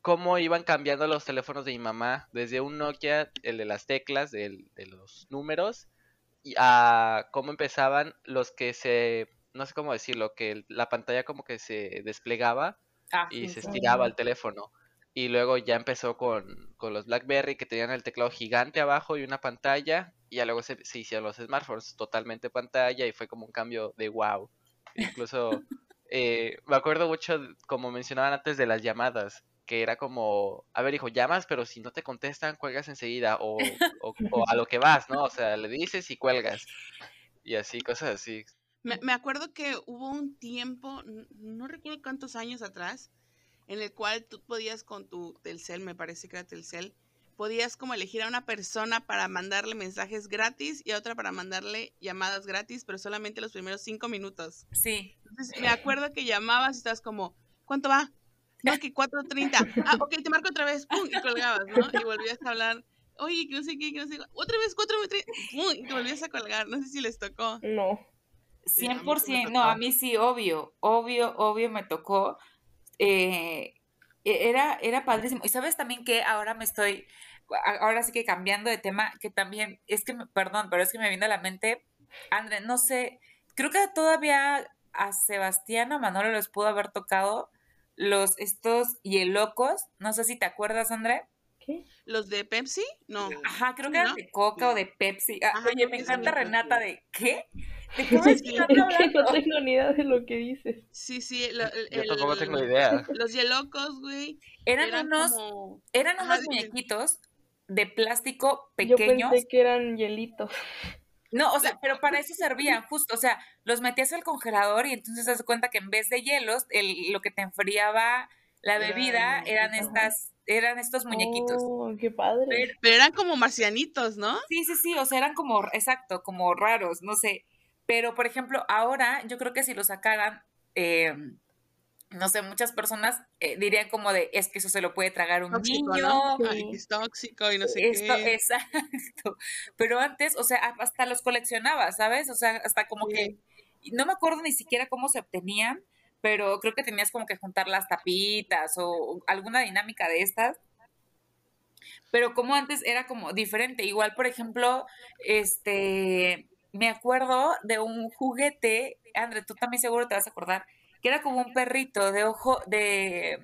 cómo 0.02 0.38
iban 0.38 0.64
cambiando 0.64 1.08
los 1.08 1.24
teléfonos 1.24 1.64
de 1.64 1.72
mi 1.72 1.80
mamá, 1.80 2.28
desde 2.34 2.60
un 2.60 2.78
Nokia, 2.78 3.32
el 3.44 3.58
de 3.58 3.66
las 3.66 3.86
teclas, 3.86 4.32
de 4.32 4.68
los 4.90 5.26
números, 5.30 5.88
y 6.44 6.56
a 6.58 7.30
cómo 7.32 7.52
empezaban 7.52 8.14
los 8.26 8.52
que 8.52 8.74
se, 8.74 9.30
no 9.54 9.66
sé 9.66 9.74
cómo 9.74 9.94
decirlo, 9.94 10.34
que 10.36 10.64
la 10.68 10.90
pantalla 10.90 11.24
como 11.24 11.44
que 11.44 11.60
se 11.60 12.02
desplegaba 12.04 12.78
ah, 13.12 13.28
y 13.32 13.50
se 13.50 13.60
estiraba 13.60 14.06
el 14.06 14.16
teléfono. 14.16 14.72
Y 15.16 15.28
luego 15.28 15.58
ya 15.58 15.76
empezó 15.76 16.18
con, 16.18 16.74
con, 16.78 16.94
los 16.94 17.06
BlackBerry 17.06 17.56
que 17.56 17.68
tenían 17.68 17.92
el 17.92 18.02
teclado 18.02 18.32
gigante 18.32 18.82
abajo 18.82 19.16
y 19.16 19.24
una 19.24 19.40
pantalla. 19.40 20.14
Y 20.30 20.38
ya 20.38 20.46
luego 20.46 20.64
se, 20.64 20.84
se 20.84 21.00
hicieron 21.00 21.24
los 21.24 21.36
smartphones 21.36 21.96
totalmente 21.96 22.50
pantalla 22.50 23.06
y 23.06 23.12
fue 23.12 23.28
como 23.28 23.46
un 23.46 23.52
cambio 23.52 23.94
de 23.98 24.10
wow. 24.10 24.50
Incluso 24.96 25.52
eh, 26.10 26.58
me 26.66 26.76
acuerdo 26.76 27.08
mucho, 27.08 27.40
como 27.68 27.92
mencionaban 27.92 28.34
antes, 28.34 28.58
de 28.58 28.66
las 28.66 28.82
llamadas 28.82 29.44
que 29.66 29.82
era 29.82 29.96
como, 29.96 30.66
a 30.74 30.82
ver, 30.82 30.94
hijo, 30.94 31.08
llamas, 31.08 31.46
pero 31.46 31.66
si 31.66 31.80
no 31.80 31.92
te 31.92 32.04
contestan, 32.04 32.58
cuelgas 32.58 32.90
enseguida, 32.90 33.38
o, 33.40 33.58
o, 34.02 34.44
a 34.48 34.56
lo 34.56 34.66
que 34.66 34.78
vas, 34.78 35.10
¿no? 35.10 35.24
O 35.24 35.30
sea, 35.30 35.56
le 35.56 35.70
dices 35.70 36.12
y 36.12 36.18
cuelgas. 36.18 36.66
Y 37.44 37.56
así, 37.56 37.82
cosas 37.82 38.16
así. 38.16 38.46
Me, 38.84 39.00
me 39.02 39.14
acuerdo 39.14 39.54
que 39.54 39.76
hubo 39.86 40.10
un 40.10 40.38
tiempo, 40.38 41.02
no 41.04 41.68
recuerdo 41.68 42.02
cuántos 42.02 42.36
años 42.36 42.62
atrás, 42.62 43.12
en 43.68 43.82
el 43.82 43.94
cual 43.94 44.26
tú 44.26 44.42
podías 44.42 44.84
con 44.84 45.08
tu 45.08 45.34
Telcel, 45.42 45.82
me 45.82 45.96
parece 45.96 46.28
que 46.28 46.38
era 46.38 46.48
Telcel, 46.48 46.94
podías 47.36 47.78
como 47.78 47.94
elegir 47.94 48.22
a 48.22 48.28
una 48.28 48.46
persona 48.46 49.06
para 49.06 49.28
mandarle 49.28 49.76
mensajes 49.76 50.28
gratis 50.28 50.82
y 50.86 50.92
a 50.92 50.98
otra 50.98 51.16
para 51.16 51.32
mandarle 51.32 51.94
llamadas 52.00 52.46
gratis, 52.46 52.86
pero 52.86 52.98
solamente 52.98 53.42
los 53.42 53.52
primeros 53.52 53.82
cinco 53.82 54.08
minutos. 54.08 54.68
Sí. 54.72 55.18
Entonces 55.30 55.60
me 55.60 55.68
acuerdo 55.68 56.14
que 56.14 56.26
llamabas 56.26 56.76
y 56.76 56.78
estabas 56.80 57.02
como, 57.02 57.36
¿cuánto 57.66 57.90
va? 57.90 58.12
No, 58.64 58.80
que 58.80 58.94
4.30. 58.94 59.84
Ah, 59.86 59.98
ok, 60.00 60.16
te 60.24 60.30
marco 60.30 60.50
otra 60.50 60.64
vez. 60.64 60.86
¡Pum! 60.86 61.06
Y 61.06 61.22
colgabas, 61.22 61.66
¿no? 61.68 62.00
Y 62.00 62.04
volvías 62.06 62.40
a 62.46 62.52
hablar. 62.52 62.86
Oye, 63.20 63.46
que 63.48 63.56
no 63.56 63.64
sé 63.64 63.78
qué, 63.78 63.92
que 63.92 64.00
no 64.00 64.08
sé 64.08 64.18
qué. 64.18 64.24
Otra 64.32 64.58
vez, 64.58 64.74
4.30. 64.74 65.26
¡Pum! 65.52 65.76
Y 65.76 65.84
te 65.86 65.94
volvías 65.94 66.24
a 66.24 66.30
colgar. 66.30 66.70
No 66.70 66.82
sé 66.82 66.88
si 66.88 67.02
les 67.02 67.20
tocó. 67.20 67.60
No. 67.62 68.00
100%, 68.66 69.52
no, 69.52 69.64
a 69.64 69.76
mí 69.76 69.92
sí, 69.92 70.16
obvio, 70.18 70.74
obvio, 70.80 71.36
obvio 71.38 71.70
me 71.70 71.84
tocó. 71.84 72.38
Eh, 73.00 73.74
e, 74.24 74.50
era, 74.50 74.78
era 74.82 75.06
padrísimo. 75.06 75.42
Y 75.44 75.50
sabes 75.50 75.76
también 75.76 76.06
que 76.06 76.24
ahora 76.24 76.54
me 76.54 76.64
estoy, 76.64 77.08
ahora 77.80 78.04
sí 78.04 78.12
que 78.12 78.26
cambiando 78.26 78.70
de 78.70 78.78
tema, 78.78 79.14
que 79.20 79.30
también, 79.30 79.80
es 79.88 80.04
que, 80.06 80.16
perdón, 80.34 80.68
pero 80.70 80.84
es 80.84 80.92
que 80.92 81.00
me 81.00 81.10
viene 81.10 81.26
a 81.26 81.30
la 81.30 81.42
mente, 81.42 81.86
André, 82.32 82.62
no 82.62 82.78
sé, 82.78 83.20
creo 83.56 83.70
que 83.70 83.88
todavía 83.94 84.68
a 84.94 85.12
Sebastián 85.12 85.92
o 85.92 86.00
Manolo 86.00 86.32
les 86.32 86.50
pudo 86.50 86.68
haber 86.68 86.92
tocado 86.92 87.50
los 87.96 88.38
estos 88.38 89.00
hielocos, 89.04 89.86
no 90.00 90.14
sé 90.14 90.24
si 90.24 90.38
te 90.38 90.46
acuerdas, 90.46 90.92
André. 90.92 91.28
¿Qué? 91.66 91.86
¿Los 92.06 92.30
de 92.30 92.44
Pepsi? 92.46 92.84
No. 93.08 93.30
Ajá, 93.44 93.74
creo 93.76 93.92
que 93.92 93.98
eran 93.98 94.16
de 94.16 94.30
Coca 94.30 94.70
o 94.70 94.76
de 94.76 94.86
Pepsi. 94.86 95.40
Ah, 95.44 95.64
oye, 95.72 95.88
me 95.88 95.98
encanta 95.98 96.32
Renata 96.32 96.80
de 96.80 97.04
¿qué? 97.12 97.46
¿De 97.98 98.08
qué 98.08 98.20
me 98.20 98.32
estás 98.32 98.60
hablando? 98.60 99.22
no 99.22 99.32
tengo 99.32 99.60
ni 99.62 99.74
idea 99.74 99.94
de 99.94 100.04
lo 100.04 100.26
que 100.26 100.36
dices. 100.36 100.84
Sí, 100.92 101.22
sí. 101.22 101.48
Yo 101.92 102.04
tampoco 102.08 102.36
tengo 102.38 102.64
idea. 102.64 103.06
Los 103.14 103.34
hielocos, 103.34 104.00
güey. 104.02 104.40
Eran, 104.66 105.06
unos, 105.06 105.32
eran 105.94 106.18
unos 106.24 106.42
muñequitos 106.46 107.20
de 107.68 107.86
plástico 107.86 108.72
pequeños. 108.76 109.20
Yo 109.20 109.30
pensé 109.30 109.48
que 109.48 109.62
eran 109.62 109.98
hielitos. 109.98 110.52
No, 111.32 111.52
o 111.54 111.60
sea, 111.60 111.80
pero 111.82 112.00
para 112.00 112.20
eso 112.20 112.36
servían, 112.36 112.84
justo, 112.84 113.16
o 113.16 113.18
sea, 113.18 113.40
los 113.64 113.82
metías 113.82 114.14
al 114.14 114.24
congelador 114.24 114.86
y 114.86 114.94
entonces 114.94 115.26
te 115.26 115.32
das 115.32 115.42
cuenta 115.42 115.70
que 115.70 115.80
en 115.80 115.90
vez 115.90 116.08
de 116.10 116.22
hielos, 116.22 116.68
el, 116.70 117.12
lo 117.12 117.22
que 117.22 117.32
te 117.32 117.42
enfriaba 117.42 118.30
la 118.64 118.78
bebida 118.78 119.42
eran 119.46 119.74
estas, 119.74 120.33
eran 120.46 120.80
estos 120.80 121.06
muñequitos. 121.06 121.58
Oh, 121.60 121.94
qué 122.00 122.12
padre. 122.12 122.76
Pero, 122.82 122.96
eran 122.96 123.12
como 123.12 123.36
marcianitos, 123.36 124.18
¿no? 124.18 124.38
Sí, 124.50 124.64
sí, 124.66 124.76
sí, 124.76 124.94
o 124.96 125.06
sea, 125.06 125.18
eran 125.18 125.34
como, 125.34 125.64
exacto, 125.74 126.24
como 126.24 126.54
raros, 126.54 127.02
no 127.02 127.16
sé. 127.16 127.46
Pero, 127.86 128.16
por 128.16 128.26
ejemplo, 128.26 128.64
ahora 128.68 129.26
yo 129.28 129.38
creo 129.38 129.54
que 129.54 129.64
si 129.64 129.74
lo 129.74 129.84
sacaran, 129.84 130.44
eh, 130.76 131.16
no 132.14 132.30
sé, 132.30 132.42
muchas 132.42 132.72
personas 132.72 133.22
eh, 133.40 133.58
dirían 133.58 133.90
como 133.90 134.14
de, 134.14 134.30
es 134.34 134.48
que 134.48 134.60
eso 134.60 134.70
se 134.70 134.82
lo 134.82 134.94
puede 134.94 135.12
tragar 135.12 135.44
un 135.44 135.52
niño. 135.62 136.38
Es 136.72 136.88
tóxico 136.88 137.52
y 137.52 137.58
no 137.58 137.68
sé 137.68 137.82
qué. 137.82 138.34
Exacto. 138.34 139.38
Pero 139.76 140.00
antes, 140.00 140.36
o 140.38 140.44
sea, 140.44 140.58
hasta 140.80 141.06
los 141.06 141.22
coleccionaba, 141.22 141.92
¿sabes? 141.92 142.30
O 142.30 142.36
sea, 142.36 142.62
hasta 142.64 142.88
como 142.88 143.08
que, 143.08 143.38
no 143.92 144.06
me 144.06 144.14
acuerdo 144.14 144.42
ni 144.42 144.52
siquiera 144.52 144.88
cómo 144.88 145.10
se 145.10 145.20
obtenían, 145.20 145.84
pero 146.24 146.58
creo 146.62 146.74
que 146.74 146.84
tenías 146.84 147.12
como 147.12 147.26
que 147.26 147.36
juntar 147.36 147.68
las 147.68 147.90
tapitas 147.90 148.76
o 148.78 149.22
alguna 149.28 149.60
dinámica 149.60 150.08
de 150.08 150.22
estas. 150.22 150.58
Pero 152.12 152.34
como 152.34 152.56
antes 152.56 152.82
era 152.86 153.08
como 153.08 153.34
diferente. 153.34 153.84
Igual, 153.84 154.14
por 154.16 154.26
ejemplo, 154.26 154.86
este, 155.20 156.48
me 156.72 156.88
acuerdo 156.88 157.54
de 157.64 157.80
un 157.80 158.10
juguete, 158.10 159.00
André, 159.14 159.44
tú 159.44 159.54
también 159.54 159.82
seguro 159.82 160.08
te 160.08 160.16
vas 160.16 160.26
a 160.26 160.30
acordar, 160.30 160.66
que 161.02 161.10
era 161.10 161.22
como 161.22 161.42
un 161.42 161.52
perrito 161.52 162.14
de 162.14 162.24
ojo, 162.24 162.64
de... 162.68 163.38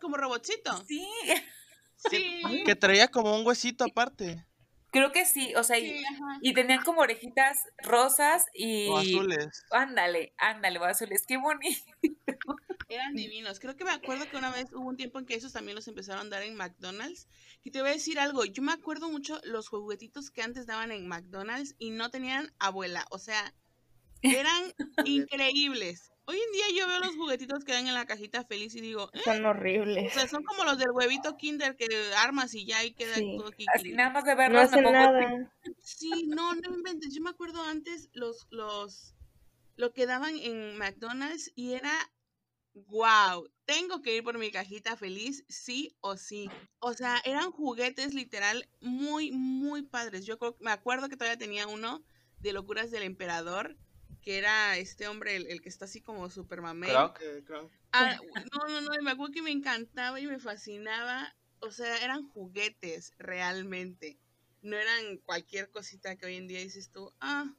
como 0.00 0.16
robotcito. 0.16 0.76
Sí. 0.88 1.06
Sí. 2.10 2.64
Que 2.66 2.74
traía 2.74 3.06
como 3.06 3.38
un 3.38 3.46
huesito 3.46 3.84
aparte. 3.84 4.44
Creo 4.94 5.10
que 5.10 5.26
sí, 5.26 5.52
o 5.56 5.64
sea, 5.64 5.76
y, 5.80 6.54
tenían 6.54 6.84
como 6.84 7.00
orejitas 7.00 7.58
rosas 7.78 8.46
y... 8.54 8.86
O 8.86 8.98
azules. 8.98 9.64
Ándale, 9.72 10.34
ándale, 10.38 10.78
o 10.78 10.84
azules, 10.84 11.24
qué 11.26 11.36
bonito. 11.36 11.82
Eran 12.88 13.16
divinos. 13.16 13.58
Creo 13.58 13.74
que 13.74 13.82
me 13.82 13.90
acuerdo 13.90 14.30
que 14.30 14.36
una 14.36 14.52
vez 14.52 14.72
hubo 14.72 14.88
un 14.88 14.96
tiempo 14.96 15.18
en 15.18 15.26
que 15.26 15.34
esos 15.34 15.52
también 15.52 15.74
los 15.74 15.88
empezaron 15.88 16.28
a 16.28 16.30
dar 16.30 16.44
en 16.44 16.54
McDonald's. 16.54 17.26
Y 17.64 17.72
te 17.72 17.80
voy 17.80 17.90
a 17.90 17.94
decir 17.94 18.20
algo, 18.20 18.44
yo 18.44 18.62
me 18.62 18.70
acuerdo 18.70 19.08
mucho 19.08 19.40
los 19.42 19.66
juguetitos 19.66 20.30
que 20.30 20.42
antes 20.42 20.64
daban 20.64 20.92
en 20.92 21.08
McDonald's 21.08 21.74
y 21.80 21.90
no 21.90 22.12
tenían 22.12 22.54
abuela. 22.60 23.04
O 23.10 23.18
sea, 23.18 23.52
eran 24.22 24.74
increíbles. 25.06 26.12
Hoy 26.26 26.36
en 26.36 26.52
día 26.52 26.64
yo 26.80 26.88
veo 26.88 27.00
los 27.00 27.16
juguetitos 27.16 27.64
que 27.64 27.72
dan 27.72 27.86
en 27.86 27.94
la 27.94 28.06
cajita 28.06 28.44
feliz 28.44 28.74
y 28.74 28.80
digo... 28.80 29.10
Eh". 29.12 29.20
Son 29.24 29.44
horribles. 29.44 30.10
O 30.10 30.18
sea, 30.18 30.26
son 30.26 30.42
como 30.42 30.64
los 30.64 30.78
del 30.78 30.90
huevito 30.90 31.36
kinder 31.36 31.76
que 31.76 31.86
armas 32.16 32.54
y 32.54 32.64
ya 32.64 32.78
ahí 32.78 32.92
queda 32.92 33.14
todo 33.14 33.50
Así 33.74 33.92
nada 33.92 34.10
más 34.10 34.24
de 34.24 34.34
verlos 34.34 34.70
no 34.70 34.90
nada. 34.90 35.52
Sí, 35.80 36.24
no, 36.26 36.54
no 36.54 36.74
inventes. 36.74 37.14
Yo 37.14 37.20
me 37.20 37.30
acuerdo 37.30 37.62
antes 37.62 38.08
los, 38.14 38.46
los, 38.50 39.14
lo 39.76 39.92
que 39.92 40.06
daban 40.06 40.36
en 40.38 40.76
McDonald's 40.78 41.52
y 41.54 41.72
era... 41.72 41.92
Wow, 42.88 43.48
tengo 43.66 44.02
que 44.02 44.16
ir 44.16 44.24
por 44.24 44.36
mi 44.36 44.50
cajita 44.50 44.96
feliz, 44.96 45.44
sí 45.48 45.94
o 46.00 46.16
sí. 46.16 46.50
O 46.80 46.92
sea, 46.92 47.22
eran 47.24 47.52
juguetes 47.52 48.14
literal 48.14 48.68
muy, 48.80 49.30
muy 49.30 49.82
padres. 49.82 50.26
Yo 50.26 50.38
me 50.58 50.72
acuerdo 50.72 51.08
que 51.08 51.16
todavía 51.16 51.38
tenía 51.38 51.68
uno 51.68 52.02
de 52.40 52.52
locuras 52.52 52.90
del 52.90 53.04
emperador 53.04 53.76
que 54.24 54.38
era 54.38 54.78
este 54.78 55.06
hombre, 55.06 55.36
el, 55.36 55.60
que 55.60 55.68
está 55.68 55.84
así 55.84 56.00
como 56.00 56.30
super 56.30 56.62
mamey. 56.62 56.90
Eh, 56.90 57.44
ah, 57.92 58.18
no, 58.52 58.68
no, 58.68 58.80
no, 58.80 59.02
me 59.02 59.10
acuerdo 59.10 59.34
que 59.34 59.42
me 59.42 59.50
encantaba 59.50 60.18
y 60.18 60.26
me 60.26 60.38
fascinaba. 60.38 61.36
O 61.60 61.70
sea, 61.70 62.02
eran 62.02 62.28
juguetes 62.30 63.12
realmente. 63.18 64.18
No 64.62 64.76
eran 64.76 65.18
cualquier 65.18 65.70
cosita 65.70 66.16
que 66.16 66.24
hoy 66.24 66.36
en 66.36 66.48
día 66.48 66.60
dices 66.60 66.90
tú, 66.90 67.12
ah, 67.20 67.54